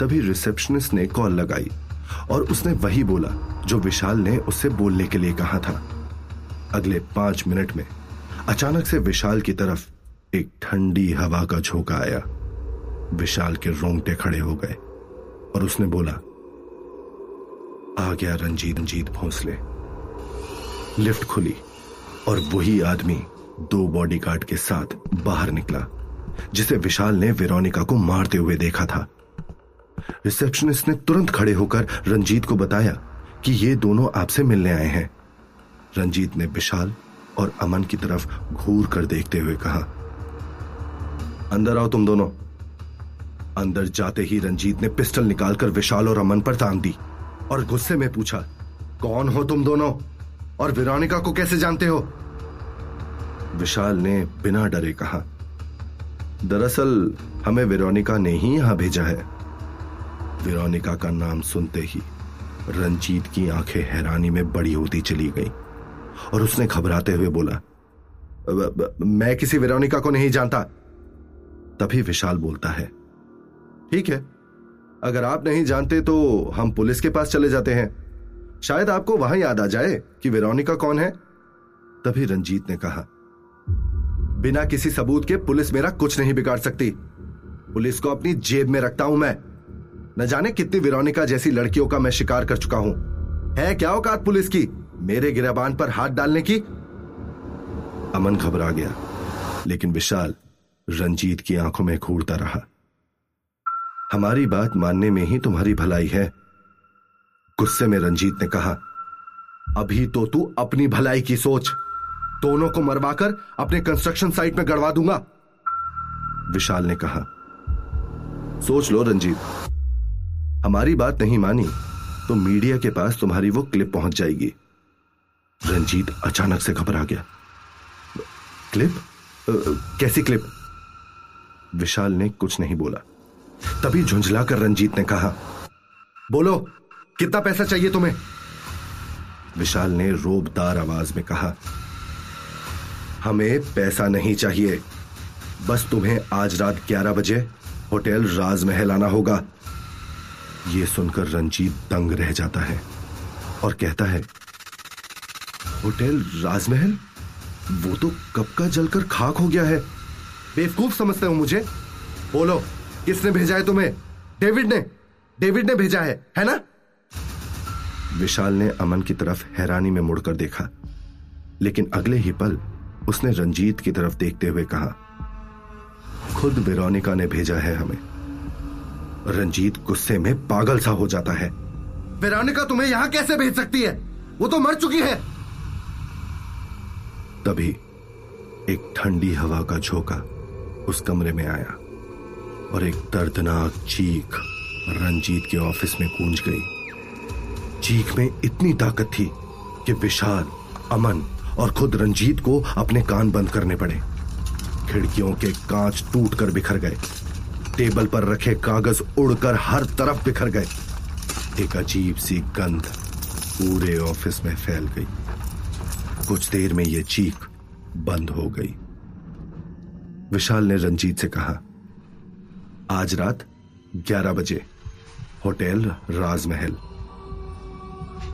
तभी 0.00 0.20
रिसेप्शनिस्ट 0.20 0.94
ने 0.94 1.06
कॉल 1.06 1.32
लगाई 1.32 1.70
और 2.30 2.42
उसने 2.42 2.72
वही 2.72 3.04
बोला 3.04 3.62
जो 3.66 3.78
विशाल 3.78 4.18
ने 4.18 4.36
उससे 4.38 4.68
बोलने 4.68 5.06
के 5.06 5.18
लिए 5.18 5.32
कहा 5.32 5.58
था। 5.58 5.82
अगले 6.72 6.98
पाँच 6.98 7.44
मिनट 7.46 7.76
में 7.76 7.86
अचानक 8.48 8.86
से 8.86 8.98
विशाल 8.98 9.40
की 9.40 9.52
तरफ़ 9.52 9.88
एक 10.36 10.48
ठंडी 10.62 11.12
हवा 11.12 11.44
का 11.44 11.60
झोंका 11.60 11.94
आया। 11.94 12.22
विशाल 13.12 13.56
के 13.56 13.70
रोंगटे 13.70 14.14
खड़े 14.14 14.38
हो 14.38 14.54
गए 14.54 14.74
और 15.54 15.64
उसने 15.64 15.86
बोला, 15.86 16.12
आ 18.08 18.12
गया 18.14 18.34
रंजीत 18.34 18.78
रंजीत, 18.78 19.10
भोंसले। 19.10 19.56
लिफ्ट 21.02 21.24
खुली 21.24 21.54
और 22.28 22.38
वही 22.54 22.80
आदमी 22.80 23.22
दो 23.60 23.86
बॉडीगार्ड 23.88 24.44
के 24.44 24.56
साथ 24.56 24.96
बाहर 25.14 25.50
निकला, 25.50 25.86
जिसे 26.54 26.76
विशाल 26.76 27.14
ने 27.14 27.30
वेरोनिका 27.32 27.82
को 27.82 27.96
मारते 27.96 28.38
हुए 28.38 28.56
देखा 28.56 28.86
था। 28.86 29.06
रिसेप्शनिस्ट 30.26 30.88
ने 30.88 30.94
तुरंत 30.96 31.30
खड़े 31.30 31.52
होकर 31.52 31.86
रंजीत 32.08 32.44
को 32.44 32.54
बताया 32.54 32.92
कि 33.44 33.52
ये 33.52 33.74
दोनों 33.76 34.08
आपसे 34.20 34.42
मिलने 34.42 34.72
आए 34.72 34.86
हैं। 34.86 35.10
रंजीत 35.98 36.36
ने 36.36 36.46
विशाल 36.46 36.94
और 37.38 37.52
अमन 37.62 37.84
की 37.84 37.96
तरफ़ 37.96 38.26
घूर 38.54 38.86
कर 38.86 39.06
देखते 39.06 39.38
हुए 39.38 39.56
कहा, 39.56 39.80
अंदर 41.52 41.78
आओ 41.78 41.88
तुम 41.88 42.06
दोनों। 42.06 42.28
अंदर 43.58 43.86
जाते 43.86 44.22
ही 44.22 44.38
रंजीत 44.38 44.82
ने 44.82 44.88
पिस्टल 44.88 45.24
निकालकर 45.24 45.70
विशाल 45.70 46.08
और 46.08 46.18
अमन 46.18 46.40
पर 46.40 46.54
तांग 46.54 46.80
दी 46.80 46.94
और 47.50 47.64
गुस्से 47.64 47.96
में 47.96 48.12
पूछा, 48.12 48.38
कौन 49.02 49.28
हो 49.28 49.44
तुम 49.44 49.64
दोनों? 49.64 49.92
और 50.60 50.72
विरानिका 50.72 51.18
को 51.18 51.32
कैसे 51.32 51.56
जानते 51.56 51.86
हो? 51.86 51.98
विशाल 53.54 53.96
ने 53.96 54.24
बिना 54.42 54.66
डरे 54.68 54.92
कहा, 54.92 55.24
दरअसल, 56.44 57.14
हमें 57.46 57.64
वेरोनिका 57.64 58.16
ने 58.18 58.30
ही 58.30 58.54
यहाँ 58.56 58.76
भेजा 58.76 59.02
है। 59.02 59.22
वेरोनिका 60.44 60.94
का 60.94 61.10
नाम 61.10 61.40
सुनते 61.40 61.80
ही 61.80 62.00
रंजीत 62.70 63.26
की 63.26 63.48
आँखें 63.48 63.82
हैरानी 63.82 64.30
में 64.30 64.52
बड़ी 64.52 64.72
होती 64.72 65.00
चली 65.00 65.28
गई 65.30 65.50
और 66.32 66.42
उसने 66.42 66.66
घबराते 66.66 67.12
हुए 67.12 67.28
बोला 67.28 67.60
मैं 69.00 69.36
किसी 69.36 69.58
वेरोनिका 69.58 69.98
को 69.98 70.10
नहीं 70.10 70.30
जानता। 70.30 70.60
तभी 71.80 72.02
विशाल 72.02 72.36
बोलता 72.36 72.68
है, 72.68 72.86
ठीक 73.90 74.08
है, 74.08 74.24
अगर 75.04 75.24
आप 75.24 75.44
नहीं 75.44 75.64
जानते 75.64 76.00
तो 76.00 76.16
हम 76.56 76.70
पुलिस 76.72 77.00
के 77.00 77.10
पास 77.10 77.28
चले 77.28 77.48
जाते 77.48 77.74
हैं। 77.74 78.60
शायद 78.62 78.90
आपको 78.90 79.16
वहाँ 79.16 79.36
याद 79.36 79.60
आ 79.60 79.66
जाए 79.66 80.02
कि 80.22 80.30
वेरोनिका 80.30 80.74
कौन 80.74 80.98
है? 80.98 81.10
तभी 82.04 82.24
रंजीत 82.24 82.70
ने 82.70 82.76
कहा 82.76 83.06
बिना 84.44 84.64
किसी 84.64 84.90
सबूत 84.90 85.24
के 85.24 85.36
पुलिस 85.36 85.72
मेरा 85.72 85.90
कुछ 85.90 86.18
नहीं 86.20 86.32
बिगाड़ 86.34 86.58
सकती। 86.58 86.90
पुलिस 87.74 88.00
को 88.00 88.08
अपनी 88.08 88.32
जेब 88.42 88.68
में 88.68 88.80
रखता 88.80 89.04
हूँ 89.04 89.16
मैं। 89.16 89.36
न 90.18 90.26
जाने 90.26 90.50
कितनी 90.52 90.80
विरोनिका 90.80 91.24
जैसी 91.24 91.50
लड़कियों 91.50 91.86
का 91.86 91.98
मैं 91.98 92.10
शिकार 92.10 92.44
कर 92.44 92.56
चुका 92.56 92.76
हूँ। 92.76 92.92
है 93.58 93.74
क्या 93.74 93.90
औकात 93.90 94.24
पुलिस 94.24 94.48
की? 94.48 94.68
मेरे 95.02 95.30
गिरबान 95.32 95.74
पर 95.74 95.90
हाथ 95.90 96.08
डालने 96.08 96.42
की? 96.42 96.56
अमन 98.14 98.36
घबरा 98.36 98.70
गया, 98.70 98.94
लेकिन 99.66 99.92
विशाल 99.92 100.34
रंजीत 100.88 101.40
की 101.40 101.56
आँखों 101.56 101.84
में 101.84 101.98
घूरता 101.98 102.36
रहा। 102.36 102.60
हमारी 104.12 104.46
बात 104.46 104.76
मानने 104.76 105.10
में 105.10 105.22
ही 105.22 105.38
तुम्हारी 105.38 105.74
भलाई 105.74 106.06
है, 106.06 106.26
गुस्से 107.58 107.86
में 107.86 107.98
रंजीत 107.98 108.42
ने 108.42 108.48
कहा। 108.48 108.76
अभी 109.76 110.06
तो 110.06 110.26
तू 110.26 110.44
अपनी 110.58 110.88
भलाई 110.88 111.22
की 111.22 111.36
सोच। 111.36 111.70
दोनों 112.42 112.68
को 112.70 112.80
मरवाकर 112.80 113.34
अपने 113.58 113.80
कंस्ट्रक्शन 113.80 114.30
साइट 114.30 114.56
में 114.56 114.66
गड़वा 114.68 114.90
दूँगा। 114.90 115.20
विशाल 116.50 116.86
ने 116.86 116.96
कहा 116.96 117.20
सोच 118.60 118.90
लो 118.92 119.02
रंजीत। 119.02 119.36
हमारी 120.66 120.94
बात 120.94 121.22
नहीं 121.22 121.38
मानी 121.38 121.66
तो 122.28 122.34
मीडिया 122.34 122.76
के 122.78 122.90
पास 122.90 123.18
तुम्हारी 123.20 123.50
वो 123.50 123.62
क्लिप 123.62 123.92
पहुँच 123.92 124.14
जाएगी। 124.14 124.52
रंजीत 125.60 126.10
अचानक 126.24 126.60
से 126.60 126.72
घबरा 126.72 127.04
गया। 127.04 127.24
क्लिप 128.72 128.90
आ, 128.90 129.52
कैसी 130.00 130.22
क्लिप 130.22 130.46
विशाल 131.74 132.12
ने 132.12 132.28
कुछ 132.28 132.60
नहीं 132.60 132.76
बोला। 132.76 132.98
तभी 133.82 134.02
झुंझलाकर 134.04 134.58
रंजीत 134.58 134.98
ने 134.98 135.04
कहा 135.04 135.34
बोलो 136.32 136.56
कितना 137.18 137.40
पैसा 137.40 137.64
चाहिए 137.64 137.90
तुम्हें? 137.90 138.14
विशाल 139.58 139.90
ने 139.90 140.10
रोबदार 140.12 140.78
आवाज़ 140.78 141.14
में 141.16 141.24
कहा 141.24 141.54
हमें 143.24 143.60
पैसा 143.60 144.08
नहीं 144.08 144.34
चाहिए। 144.34 144.82
बस 145.66 145.88
तुम्हें 145.90 146.20
आज 146.32 146.62
रात 146.62 146.80
11 146.88 147.12
बजे 147.12 147.48
होटल 147.92 148.24
राजमहल 148.24 148.92
आना 148.92 149.06
होगा। 149.06 149.44
यह 150.68 150.86
सुनकर 150.86 151.26
रंजीत 151.26 151.72
दंग 151.72 152.12
रह 152.12 152.32
जाता 152.32 152.60
है 152.60 152.82
और 153.64 153.72
कहता 153.72 154.04
है, 154.04 154.22
होटल 155.84 156.20
राजमहल? 156.20 156.98
वो 157.72 157.96
तो 157.96 158.12
कब 158.36 158.46
का 158.58 158.68
जलकर 158.68 159.02
खाक 159.02 159.36
हो 159.36 159.48
गया 159.48 159.62
है। 159.62 159.80
बेवकूफ़ 160.56 160.96
समझते 160.96 161.26
हो 161.26 161.34
मुझे। 161.34 161.66
बोलो, 162.32 162.62
किसने 163.06 163.30
भेजा 163.30 163.56
है 163.56 163.66
तुम्हें? 163.66 163.94
डेविड 164.40 164.66
ने। 164.66 164.86
डेविड 165.40 165.66
ने 165.66 165.74
भेजा 165.74 166.00
है 166.00 166.26
है 166.38 166.44
ना? 166.44 166.60
विशाल 168.16 168.52
ने 168.52 168.68
अमन 168.68 169.02
की 169.02 169.14
तरफ़ 169.14 169.44
हैरानी 169.58 169.90
में 169.90 170.00
मुड़कर 170.00 170.36
देखा। 170.36 170.68
लेकिन 171.62 171.90
अगले 171.94 172.16
ही 172.16 172.32
पल 172.32 172.58
उसने 173.08 173.30
रंजीत 173.30 173.80
की 173.80 173.92
तरफ़ 173.92 174.14
देखते 174.14 174.46
हुए 174.46 174.64
कहा 174.64 175.00
खुद 176.36 176.52
बेरोनिका 176.52 177.14
ने 177.14 177.26
भेजा 177.26 177.56
है 177.56 177.74
हमें। 177.76 177.98
रंजीत 179.26 179.82
गुस्से 179.84 180.18
में 180.18 180.34
पागल 180.48 180.78
सा 180.78 180.90
हो 180.90 181.08
जाता 181.08 181.32
है। 181.32 181.48
वेरानिका 182.20 182.64
तुम्हें 182.64 182.88
यहाँ 182.88 183.08
कैसे 183.08 183.36
भेज 183.36 183.56
सकती 183.56 183.82
है? 183.82 183.92
वो 184.38 184.48
तो 184.48 184.58
मर 184.58 184.74
चुकी 184.74 184.98
है। 184.98 185.14
तभी 187.44 187.68
एक 188.68 188.94
ठंडी 188.96 189.34
हवा 189.34 189.62
का 189.62 189.78
झोंका 189.78 190.16
उस 190.88 191.00
कमरे 191.00 191.32
में 191.32 191.46
आया 191.46 191.74
और 192.74 192.84
एक 192.84 192.94
दर्दनाक 192.94 193.72
चीख 193.72 194.26
रंजीत 194.88 195.44
के 195.50 195.56
ऑफ़िस 195.56 196.00
में 196.00 196.08
गूंज 196.08 196.42
गई। 196.48 197.80
चीख 197.80 198.16
में 198.18 198.28
इतनी 198.44 198.72
ताकत 198.74 199.10
थी 199.18 199.30
कि 199.86 199.92
विशाल 199.92 200.46
अमन 200.92 201.33
और 201.58 201.70
खुद 201.70 201.96
रंजीत 201.96 202.40
को 202.40 202.60
अपने 202.76 203.02
कान 203.02 203.30
बंद 203.30 203.50
करने 203.50 203.76
पड़े। 203.76 204.00
खिड़कियों 204.90 205.32
के 205.32 205.50
कांच 205.50 206.04
टूटकर 206.12 206.50
बिखर 206.50 206.76
गए। 206.76 206.96
टेबल 207.76 208.06
पर 208.06 208.24
रखे 208.24 208.54
कागज़ 208.54 209.02
उड़कर 209.18 209.56
हर 209.60 209.84
तरफ़ 209.84 210.24
बिखर 210.24 210.48
गए। 210.48 210.66
एक 211.60 211.76
अजीब 211.76 212.16
सी 212.16 212.38
गंध 212.56 212.86
पूरे 213.56 213.98
ऑफ़िस 213.98 214.44
में 214.44 214.54
फैल 214.56 214.88
गई। 214.88 215.06
कुछ 216.28 216.50
देर 216.50 216.74
में 216.74 216.84
यह 216.84 217.02
चीख 217.02 217.46
बंद 217.96 218.30
हो 218.30 218.48
गई। 218.48 218.74
विशाल 220.32 220.64
ने 220.64 220.76
रंजीत 220.76 221.18
से 221.18 221.28
कहा, 221.28 221.58
आज 222.90 223.14
रात 223.14 223.44
ग्यारह 223.96 224.32
बजे 224.32 224.64
होटल 225.44 225.84
राजमहल। 226.10 226.76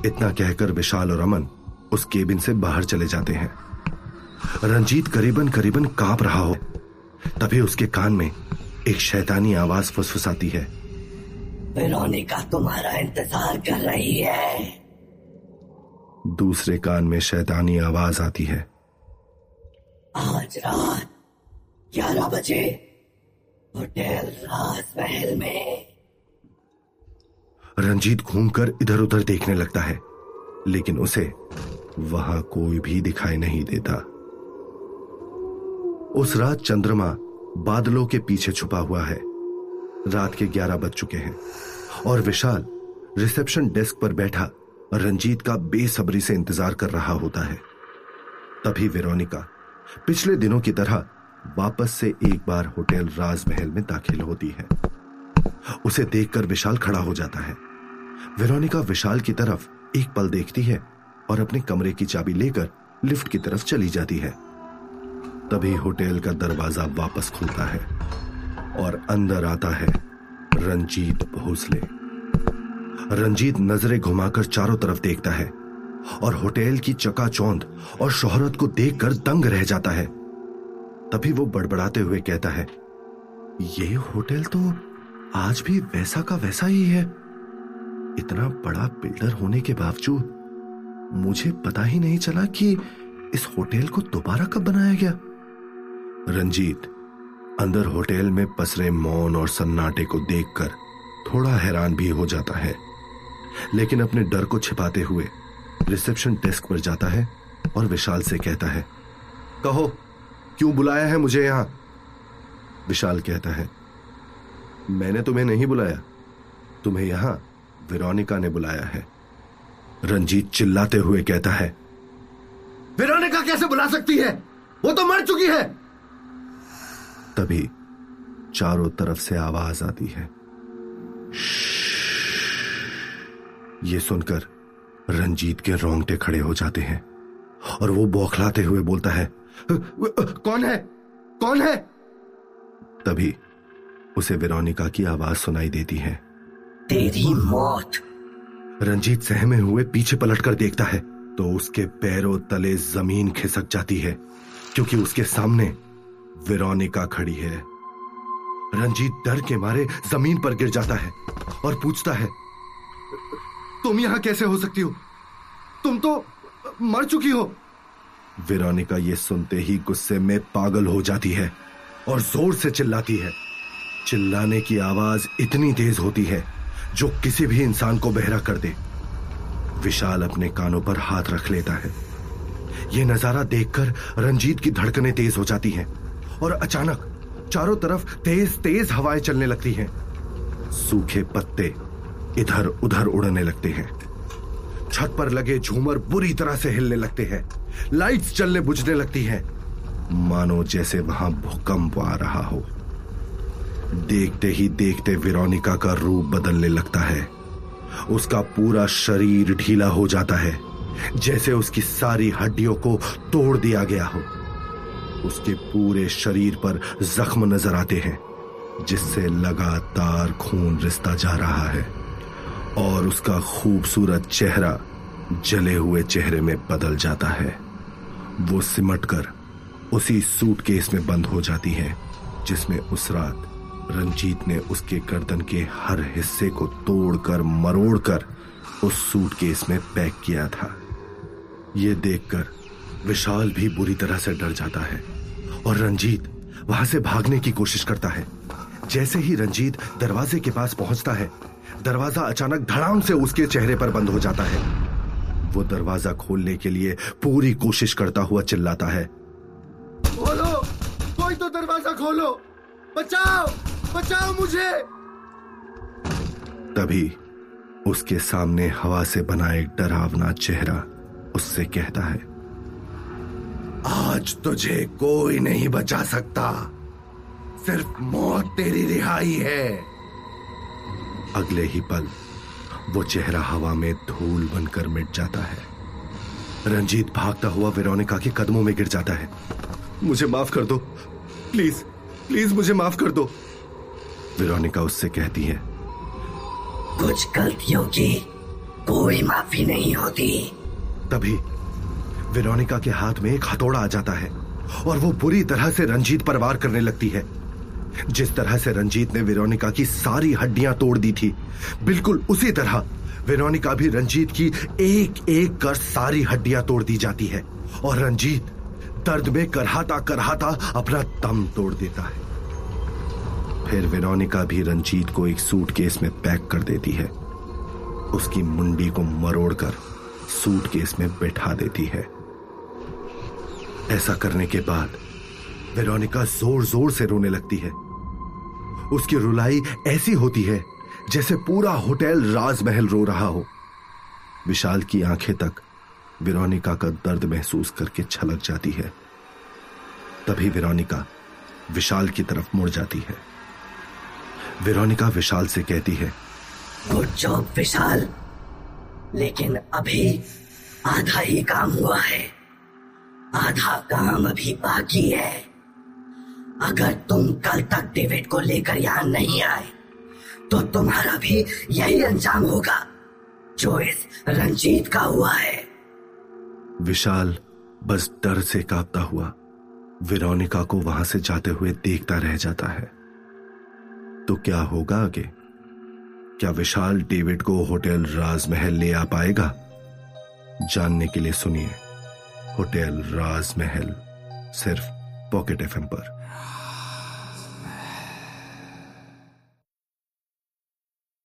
इतना 0.06 0.30
कहकर 0.30 0.72
विशाल 0.72 1.10
और 1.12 1.20
अमन 1.20 1.48
उस 1.92 2.04
केबिन 2.04 2.38
से 2.38 2.52
बाहर 2.54 2.84
चले 2.84 3.06
जाते 3.06 3.32
हैं। 3.32 3.50
रंजीत 4.64 5.08
करीबन 5.08 5.48
करीबन 5.48 5.84
काँप 5.98 6.22
रहा 6.22 6.40
हो। 6.40 6.54
तभी 7.40 7.60
उसके 7.60 7.86
कान 7.86 8.12
में 8.12 8.30
एक 8.88 9.00
शैतानी 9.00 9.54
आवाज़ 9.54 9.92
फुसफुसाती 9.92 10.48
है। 10.48 10.66
वेरोनिका 11.74 12.42
तुम्हारा 12.42 12.92
इंतज़ार 12.98 13.56
कर 13.60 13.80
रही 13.80 14.14
है। 14.14 14.80
दूसरे 16.36 16.78
कान 16.78 17.04
में 17.04 17.18
शैतानी 17.20 17.78
आवाज़ 17.78 18.22
आती 18.22 18.44
है। 18.44 18.58
आज 20.16 20.58
रात 20.58 21.10
ग्यारह 21.92 22.28
बजे 22.28 22.62
होटल 23.74 24.32
राजमहल 24.44 25.36
में। 25.36 25.86
रंजीत 27.78 28.22
घूमकर 28.22 28.72
इधर 28.82 29.00
उधर 29.00 29.22
देखने 29.22 29.54
लगता 29.54 29.80
है 29.80 29.98
लेकिन 30.68 30.98
उसे 30.98 31.22
वहाँ 31.98 32.40
कोई 32.42 32.78
भी 32.78 33.00
दिखाई 33.00 33.36
नहीं 33.36 33.62
देता। 33.64 33.94
उस 36.20 36.36
रात 36.36 36.58
चंद्रमा 36.58 37.14
बादलों 37.58 38.06
के 38.06 38.18
पीछे 38.18 38.52
छुपा 38.52 38.78
हुआ 38.78 39.02
है। 39.04 39.20
रात 40.08 40.34
के 40.34 40.46
ग्यारह 40.46 40.76
बज 40.76 40.90
चुके 40.90 41.16
हैं 41.16 41.34
और 42.06 42.20
विशाल 42.20 42.66
रिसेप्शन 43.18 43.68
डेस्क 43.68 43.98
पर 44.02 44.12
बैठा 44.12 44.50
रंजीत 44.94 45.42
का 45.42 45.56
बेसब्री 45.56 46.20
से 46.20 46.34
इंतज़ार 46.34 46.74
कर 46.74 46.90
रहा 46.90 47.12
होता 47.12 47.40
है। 47.40 47.56
तभी 48.64 48.88
वेरोनिका 48.88 49.46
पिछले 50.06 50.36
दिनों 50.36 50.60
की 50.60 50.72
तरह 50.72 51.04
वापस 51.58 51.90
से 51.90 52.08
एक 52.08 52.40
बार 52.48 52.66
होटल 52.78 53.08
राजमहल 53.18 53.70
में 53.70 53.82
दाखिल 53.82 54.20
होती 54.20 54.54
है। 54.58 54.68
उसे 55.86 56.04
देखकर 56.04 56.46
विशाल 56.46 56.76
खड़ा 56.76 56.98
हो 56.98 57.14
जाता 57.14 57.40
है। 57.40 57.56
वेरोनिका 58.40 58.80
विशाल 58.80 59.20
की 59.20 59.32
तरफ़ 59.32 59.68
एक 59.98 60.08
पल 60.08 60.28
देखती 60.28 60.62
है 60.62 60.82
और 61.30 61.40
अपने 61.40 61.60
कमरे 61.60 61.92
की 61.92 62.04
चाबी 62.06 62.32
लेकर 62.34 62.68
लिफ्ट 63.02 63.28
की 63.28 63.38
तरफ़ 63.38 63.64
चली 63.64 63.88
जाती 63.88 64.16
है। 64.18 64.30
तभी 65.50 65.74
होटल 65.74 66.18
का 66.18 66.32
दरवाज़ा 66.38 66.84
वापस 66.94 67.30
खुलता 67.30 67.64
है 67.64 67.80
और 68.78 69.00
अंदर 69.10 69.44
आता 69.44 69.68
है 69.76 69.86
रंजीत 70.56 71.24
भोसले। 71.30 71.80
रंजीत 73.12 73.60
नज़रें 73.60 73.98
घुमाकर 74.00 74.44
चारों 74.46 74.76
तरफ़ 74.76 75.00
देखता 75.00 75.30
है 75.30 75.50
और 76.22 76.34
होटल 76.34 76.78
की 76.78 76.92
चकाचौंध 76.94 77.64
और 78.00 78.10
शोहरत 78.12 78.56
को 78.56 78.66
देखकर 78.66 79.12
दंग 79.22 79.46
रह 79.46 79.62
जाता 79.64 79.90
है। 79.90 80.06
तभी 81.12 81.32
वो 81.32 81.46
बड़बड़ाते 81.48 82.00
हुए 82.00 82.20
कहता 82.20 82.48
है, 82.48 82.66
ये 83.70 83.94
होटल 83.94 84.42
तो 84.44 84.58
आज 85.36 85.62
भी 85.66 85.78
वैसा 85.80 86.20
का 86.20 86.36
वैसा 86.38 86.66
ही 86.66 86.84
है। 86.84 87.02
इतना 88.18 88.48
बड़ा 88.64 88.86
बिल्डर 89.02 89.32
होने 89.32 89.60
के 89.60 89.74
बावजूद 89.74 90.36
मुझे 91.12 91.50
पता 91.64 91.82
ही 91.82 91.98
नहीं 92.00 92.18
चला 92.18 92.44
कि 92.44 92.70
इस 93.34 93.48
होटल 93.58 93.88
को 93.88 94.02
दोबारा 94.02 94.44
कब 94.44 94.64
बनाया 94.64 94.94
गया। 94.94 95.12
रंजीत, 96.28 96.82
अंदर 97.60 97.86
होटल 97.86 98.30
में 98.30 98.46
पसरे 98.52 98.90
मौन 98.90 99.36
और 99.36 99.48
सन्नाटे 99.48 100.04
को 100.04 100.18
देखकर 100.20 100.70
थोड़ा 101.26 101.50
हैरान 101.50 101.94
भी 101.94 102.08
हो 102.08 102.26
जाता 102.26 102.58
है। 102.58 102.74
लेकिन 103.74 104.00
अपने 104.00 104.22
डर 104.22 104.44
को 104.44 104.58
छिपाते 104.58 105.02
हुए 105.02 105.24
रिसेप्शन 105.88 106.34
डेस्क 106.34 106.66
पर 106.66 106.80
जाता 106.80 107.06
है 107.06 107.28
और 107.76 107.86
विशाल 107.86 108.22
से 108.22 108.38
कहता 108.38 108.66
है, 108.66 108.86
कहो, 109.64 109.92
क्यों 110.58 110.72
बुलाया 110.72 111.06
है 111.06 111.16
मुझे 111.16 111.44
यहाँ? 111.44 111.68
विशाल 112.88 113.20
कहता 113.20 113.50
है, 113.50 113.68
मैंने 114.90 115.22
तुम्हें 115.22 115.44
नहीं 115.44 115.66
बुलाया, 115.66 116.02
तुम्हें 116.84 117.06
यहाँ 117.06 117.40
विरोनिका 117.90 118.38
ने 118.38 118.48
बुलाया 118.48 118.84
है। 118.84 119.19
रंजीत 120.04 120.50
चिल्लाते 120.50 120.98
हुए 120.98 121.22
कहता 121.22 121.50
है 121.50 121.76
विरोनिका 122.98 123.40
कैसे 123.42 123.66
बुला 123.66 123.86
सकती 123.86 124.16
है? 124.18 124.42
वो 124.84 124.92
तो 124.92 125.06
मर 125.06 125.24
चुकी 125.26 125.46
है। 125.46 125.62
तभी 127.36 127.68
चारों 128.54 128.88
तरफ़ 128.90 129.18
से 129.18 129.36
आवाज़ 129.36 129.84
आती 129.84 130.06
है। 130.06 130.28
ये 133.84 134.00
सुनकर 134.00 134.42
रंजीत 135.10 135.60
के 135.60 135.72
रोंगटे 135.72 136.16
खड़े 136.16 136.38
हो 136.38 136.54
जाते 136.54 136.80
हैं 136.80 137.04
और 137.82 137.90
वो 137.90 138.06
बौखलाते 138.06 138.62
हुए 138.64 138.80
बोलता 138.80 139.10
है 139.10 139.30
कौन 139.70 140.64
है? 140.64 140.76
कौन 141.40 141.62
है? 141.62 141.76
तभी 143.06 143.34
उसे 144.16 144.36
विरोनिका 144.36 144.88
की 144.88 145.04
आवाज़ 145.04 145.36
सुनाई 145.36 145.68
देती 145.70 145.96
है। 145.96 146.14
तेरी 146.88 147.34
मौत 147.34 147.92
रंजीत 148.82 149.22
सहमे 149.22 149.56
हुए 149.58 149.82
पीछे 149.84 150.16
पलटकर 150.16 150.54
देखता 150.54 150.84
है 150.84 150.98
तो 151.36 151.44
उसके 151.56 151.84
पैरों 152.02 152.38
तले 152.50 152.74
ज़मीन 152.74 153.30
खिसक 153.30 153.68
जाती 153.72 153.96
है, 153.98 154.12
क्योंकि 154.74 154.96
उसके 154.96 155.24
सामने 155.24 155.64
विरोनिका 156.48 157.04
खड़ी 157.06 157.34
है। 157.34 157.62
रंजीत 158.74 159.12
डर 159.26 159.40
के 159.40 159.56
मारे 159.56 159.86
ज़मीन 160.10 160.38
पर 160.40 160.54
गिर 160.54 160.70
जाता 160.70 160.94
है 160.94 161.10
और 161.64 161.78
पूछता 161.82 162.12
है, 162.12 162.28
तुम 163.82 164.00
यहाँ 164.00 164.18
कैसे 164.20 164.44
हो 164.44 164.56
सकती 164.58 164.80
हो? 164.80 164.94
तुम 165.84 165.98
तो 165.98 166.24
मर 166.82 167.04
चुकी 167.04 167.30
हो। 167.30 167.50
विरोनिका 168.48 168.96
ये 168.98 169.16
सुनते 169.16 169.56
ही 169.58 169.76
गुस्से 169.86 170.18
में 170.18 170.38
पागल 170.54 170.86
हो 170.86 171.02
जाती 171.02 171.30
है 171.32 171.52
और 172.08 172.20
ज़ोर 172.22 172.54
से 172.54 172.70
चिल्लाती 172.70 173.16
है। 173.16 173.32
चिल्लाने 174.06 174.60
की 174.60 174.78
आवाज़ 174.80 175.26
इतनी 175.40 175.72
तेज 175.72 175.98
होती 175.98 176.24
है 176.24 176.44
जो 176.96 177.08
किसी 177.22 177.46
भी 177.46 177.62
इंसान 177.62 177.98
को 177.98 178.10
बहरा 178.10 178.38
कर 178.38 178.56
दे, 178.56 178.74
विशाल 179.84 180.22
अपने 180.22 180.48
कानों 180.48 180.80
पर 180.80 180.98
हाथ 180.98 181.30
रख 181.30 181.50
लेता 181.50 181.72
है। 181.72 181.90
यह 182.94 183.04
नज़ारा 183.04 183.42
देखकर 183.44 183.92
रंजीत 184.18 184.60
की 184.60 184.70
धड़कनें 184.70 185.12
तेज 185.12 185.36
हो 185.38 185.44
जाती 185.44 185.70
हैं 185.70 185.86
और 186.42 186.52
अचानक 186.52 187.06
चारों 187.52 187.76
तरफ़ 187.76 188.14
तेज 188.16 188.58
तेज 188.58 188.90
हवाएँ 188.92 189.20
चलने 189.20 189.46
लगती 189.46 189.72
हैं। 189.72 189.88
सूखे 190.70 191.22
पत्ते 191.34 191.74
इधर 192.38 192.66
उधर 192.84 193.06
उड़ने 193.06 193.42
लगते 193.42 193.68
हैं। 193.68 193.88
छत 194.92 195.14
पर 195.18 195.30
लगे 195.30 195.58
झूमर 195.58 195.98
बुरी 196.10 196.34
तरह 196.34 196.56
से 196.56 196.70
हिलने 196.70 196.96
लगते 196.96 197.24
हैं। 197.24 197.44
लाइट्स 197.92 198.34
चलने 198.34 198.60
बुझने 198.60 198.94
लगती 198.94 199.24
हैं। 199.24 199.42
मानो 200.28 200.62
जैसे 200.64 201.00
वहाँ 201.00 201.30
भूकंप 201.32 201.98
आ 201.98 202.14
रहा 202.14 202.42
हो। 202.42 202.62
देखते 203.92 204.48
ही 204.48 204.68
देखते 204.68 205.14
विरोनिका 205.16 205.74
का 205.76 205.92
रूप 205.92 206.24
बदलने 206.26 206.68
लगता 206.68 207.00
है। 207.00 207.28
उसका 208.10 208.40
पूरा 208.40 208.86
शरीर 208.86 209.54
ढीला 209.54 209.86
हो 209.86 210.06
जाता 210.08 210.36
है, 210.36 210.58
जैसे 211.16 211.52
उसकी 211.52 211.80
सारी 211.80 212.28
हड्डियों 212.30 212.74
को 212.76 212.98
तोड़ 213.32 213.56
दिया 213.56 213.84
गया 213.84 214.04
हो। 214.04 214.20
उसके 215.28 215.54
पूरे 215.64 216.08
शरीर 216.08 216.56
पर 216.56 216.80
जख्म 217.02 217.54
नज़र 217.54 217.74
आते 217.74 217.96
हैं, 217.96 218.18
जिससे 218.88 219.26
लगातार 219.26 220.32
खून 220.32 220.78
रिश्ता 220.78 221.14
जा 221.14 221.34
रहा 221.36 221.68
है 221.68 221.86
और 222.78 223.08
उसका 223.08 223.40
खूबसूरत 223.40 224.26
चेहरा 224.26 224.78
जले 225.44 225.74
हुए 225.74 226.02
चेहरे 226.02 226.40
में 226.40 226.56
बदल 226.70 226.96
जाता 226.96 227.28
है। 227.28 227.58
वो 228.40 228.60
सिमटकर 228.60 229.32
उसी 229.92 230.20
सूटकेस 230.20 230.92
में 230.94 231.06
बंद 231.06 231.26
हो 231.26 231.40
जाती 231.40 231.70
है, 231.70 231.94
जिसमें 232.46 232.78
उस 232.78 233.10
रात 233.10 233.46
रंजीत 233.90 234.46
ने 234.48 234.58
उसके 234.70 234.98
गर्दन 235.10 235.40
के 235.40 235.66
हर 235.72 236.00
हिस्से 236.16 236.48
को 236.48 236.66
तोड़कर, 236.66 237.42
मरोड़कर 237.42 238.24
उस 238.84 239.02
सूटकेस 239.12 239.64
में 239.70 239.78
पैक 239.94 240.14
किया 240.24 240.48
था। 240.48 240.74
ये 241.76 241.94
देखकर 241.96 242.46
विशाल 243.06 243.50
भी 243.50 243.68
बुरी 243.68 243.94
तरह 243.94 244.18
से 244.18 244.32
डर 244.32 244.52
जाता 244.52 244.80
है 244.80 245.02
और 245.66 245.76
रंजीत 245.76 246.28
वहाँ 246.64 246.84
से 246.84 246.98
भागने 247.00 247.38
की 247.38 247.52
कोशिश 247.52 247.84
करता 247.84 248.08
है। 248.08 248.26
जैसे 248.90 249.18
ही 249.18 249.34
रंजीत 249.34 249.76
दरवाजे 250.00 250.40
के 250.40 250.50
पास 250.50 250.74
पहुँचता 250.74 251.12
है, 251.12 251.30
दरवाज़ा 251.84 252.22
अचानक 252.22 252.66
धड़ाम 252.70 253.00
से 253.00 253.14
उसके 253.14 253.46
चेहरे 253.46 253.76
पर 253.76 253.90
बंद 253.90 254.08
हो 254.08 254.18
जाता 254.18 254.44
है। 254.44 254.58
वो 255.52 255.62
दरवाज़ा 255.64 256.12
खोलने 256.12 256.56
के 256.56 256.70
लिए 256.70 256.96
पूरी 257.22 257.52
कोशिश 257.54 257.94
करता 257.94 258.20
हुआ 258.20 258.42
चिल्लाता 258.42 258.86
है। 258.86 259.04
खोलो, 260.06 260.52
कोई 261.16 261.34
तो 261.34 261.48
दरवाज़ा 261.48 261.92
खोलो। 261.92 262.40
बचाओ। 262.96 263.46
बचाओ 263.94 264.32
मुझे। 264.32 264.70
तभी 266.74 267.12
उसके 267.86 268.18
सामने 268.18 268.68
हवा 268.68 269.04
से 269.04 269.22
बना 269.22 269.52
एक 269.54 269.68
डरावना 269.78 270.32
चेहरा 270.32 270.82
उससे 271.34 271.64
कहता 271.64 272.02
है 272.02 272.28
आज 273.86 274.36
तुझे 274.36 274.84
कोई 275.00 275.38
नहीं 275.38 275.68
बचा 275.68 276.02
सकता। 276.02 276.72
सिर्फ़ 277.66 278.00
मौत 278.00 278.44
तेरी 278.56 278.84
रिहाई 278.86 279.32
है। 279.32 279.84
अगले 281.36 281.62
ही 281.62 281.80
पल 281.80 282.08
वो 282.90 283.02
चेहरा 283.04 283.40
हवा 283.40 283.74
में 283.74 283.94
धूल 283.94 284.50
बनकर 284.54 284.86
मिट 284.86 285.12
जाता 285.14 285.40
है। 285.40 285.58
रंजीत 286.66 287.12
भागता 287.16 287.48
हुआ 287.48 287.70
वेरोनिका 287.70 288.18
के 288.18 288.30
कदमों 288.30 288.62
में 288.62 288.74
गिर 288.74 288.88
जाता 288.88 289.12
है। 289.12 289.28
मुझे 290.02 290.26
माफ़ 290.26 290.50
कर 290.50 290.64
दो। 290.64 290.76
प्लीज़ 291.52 291.82
प्लीज़ 292.28 292.54
मुझे 292.54 292.74
माफ़ 292.74 292.96
कर 292.96 293.12
दो। 293.12 293.30
वेरोनिका 294.40 294.82
उससे 294.82 295.08
कहती 295.08 295.44
है। 295.44 295.60
कुछ 296.98 297.26
गलतियों 297.36 297.84
की 297.88 298.14
कोई 298.88 299.22
माफ़ी 299.22 299.64
नहीं 299.66 299.94
होती। 299.94 300.30
तभी 301.10 301.32
वेरोनिका 302.32 302.78
के 302.78 302.90
हाथ 302.90 303.20
में 303.22 303.30
एक 303.32 303.44
हथौड़ा 303.44 303.78
आ 303.78 303.86
जाता 303.86 304.12
है 304.12 304.30
और 304.86 304.98
वो 304.98 305.12
बुरी 305.12 305.42
तरह 305.44 305.70
से 305.70 305.84
रंजीत 305.84 306.22
पर 306.22 306.36
वार 306.36 306.56
करने 306.56 306.80
लगती 306.80 307.08
है। 307.08 307.24
जिस 308.08 308.34
तरह 308.36 308.56
से 308.58 308.72
रंजीत 308.72 309.14
ने 309.14 309.22
वेरोनिका 309.22 309.70
की 309.70 309.84
सारी 309.84 310.32
हड्डियाँ 310.32 310.74
तोड़ 310.74 310.96
दी 310.98 311.12
थी 311.12 311.34
बिल्कुल 311.84 312.22
उसी 312.30 312.52
तरह 312.52 312.76
वेरोनिका 313.26 313.74
भी 313.74 313.88
रंजीत 313.88 314.30
की 314.30 314.46
एक 314.80 315.28
एक 315.28 315.56
कर 315.58 315.74
सारी 315.74 316.22
हड्डियाँ 316.22 316.62
तोड़ 316.64 316.82
दी 316.84 316.96
जाती 316.96 317.26
है 317.26 317.44
और 317.84 317.98
रंजीत 317.98 318.46
दर्द 319.06 319.28
में 319.28 319.46
करहाता 319.50 319.98
करहाता 319.98 320.46
अपना 320.76 321.02
दम 321.22 321.46
तोड़ 321.46 321.72
देता 321.74 322.02
है। 322.02 322.29
फिर 323.70 323.86
वेरोनिका 323.86 324.42
भी 324.44 324.62
रंजीत 324.62 325.10
को 325.10 325.26
एक 325.26 325.38
सूटकेस 325.38 325.98
में 326.02 326.10
पैक 326.10 326.46
कर 326.46 326.62
देती 326.62 326.90
है। 326.90 327.04
उसकी 328.14 328.42
मुंडी 328.42 328.88
को 328.88 329.02
मरोड़कर 329.02 329.74
सूटकेस 330.28 330.94
में 331.00 331.08
बैठा 331.10 331.52
देती 331.54 331.84
है। 331.84 332.00
ऐसा 333.96 334.14
करने 334.14 334.46
के 334.46 334.60
बाद 334.60 334.96
वेरोनिका 335.76 336.24
ज़ोर 336.24 336.64
ज़ोर 336.64 336.90
से 336.92 337.06
रोने 337.06 337.28
लगती 337.28 337.56
है। 337.56 337.70
उसकी 338.92 339.16
रुलाई 339.16 339.62
ऐसी 339.86 340.12
होती 340.14 340.42
है 340.42 340.62
जैसे 341.10 341.36
पूरा 341.46 341.72
होटल 341.78 342.24
राजमहल 342.24 342.88
रो 342.88 343.04
रहा 343.04 343.26
हो। 343.26 343.44
विशाल 344.48 344.82
की 344.82 345.02
आँखें 345.02 345.34
तक 345.36 345.62
वेरोनिका 346.22 346.74
का 346.74 346.90
दर्द 346.90 347.24
महसूस 347.24 347.70
करके 347.70 348.02
छलक 348.02 348.42
जाती 348.44 348.70
है। 348.70 348.92
तभी 350.26 350.48
वेरोनिका 350.48 351.06
विशाल 351.74 352.08
की 352.08 352.22
तरफ़ 352.22 352.56
मुड़ 352.56 352.70
जाती 352.70 352.98
है। 352.98 353.29
वेरोनिका 354.62 355.08
विशाल 355.08 355.46
से 355.46 355.62
कहती 355.62 355.94
है 355.94 356.12
गुड 356.92 357.14
जॉब 357.14 357.48
विशाल। 357.56 358.08
लेकिन 359.14 359.56
अभी 359.74 360.20
आधा 360.86 361.20
ही 361.20 361.42
काम 361.42 361.70
हुआ 361.70 361.98
है। 361.98 362.20
आधा 363.34 363.76
काम 363.90 364.24
अभी 364.24 364.52
बाकी 364.54 365.08
है। 365.10 365.32
अगर 366.62 366.92
तुम 367.08 367.26
कल 367.40 367.62
तक 367.62 367.90
डेविड 367.94 368.26
को 368.26 368.40
लेकर 368.40 368.76
यहाँ 368.76 369.02
नहीं 369.04 369.42
आए 369.42 369.68
तो 370.50 370.60
तुम्हारा 370.60 371.16
भी 371.16 371.44
यही 371.70 372.02
अंजाम 372.02 372.44
होगा 372.44 372.86
जो 373.58 373.78
इस 373.80 374.06
रंजीत 374.28 374.88
का 374.88 375.00
हुआ 375.00 375.32
है। 375.32 375.64
विशाल 376.82 377.36
बस 377.84 378.10
डर 378.24 378.40
से 378.42 378.62
कांपता 378.62 379.00
हुआ 379.00 379.32
विरोनिका 380.02 380.62
को 380.62 380.80
वहाँ 380.80 381.04
से 381.04 381.20
जाते 381.20 381.50
हुए 381.50 381.72
देखता 381.84 382.18
रह 382.18 382.36
जाता 382.36 382.66
है। 382.66 382.99
तो 384.30 384.36
क्या 384.36 384.60
होगा 384.60 384.96
आगे? 384.96 385.30
क्या 386.40 386.50
विशाल 386.50 387.02
डेविड 387.02 387.42
को 387.42 387.64
होटल 387.64 388.04
राजमहल 388.04 388.72
ले 388.72 388.92
आ 388.92 389.04
पाएगा? 389.04 389.54
जानने 390.62 391.06
के 391.06 391.20
लिए 391.20 391.32
सुनिए, 391.32 391.70
होटल 392.58 393.02
राजमहल, 393.02 393.96
सिर्फ़ 394.52 394.84
पॉकेट 395.32 395.62
एफएम 395.62 395.84
पर। 395.84 396.19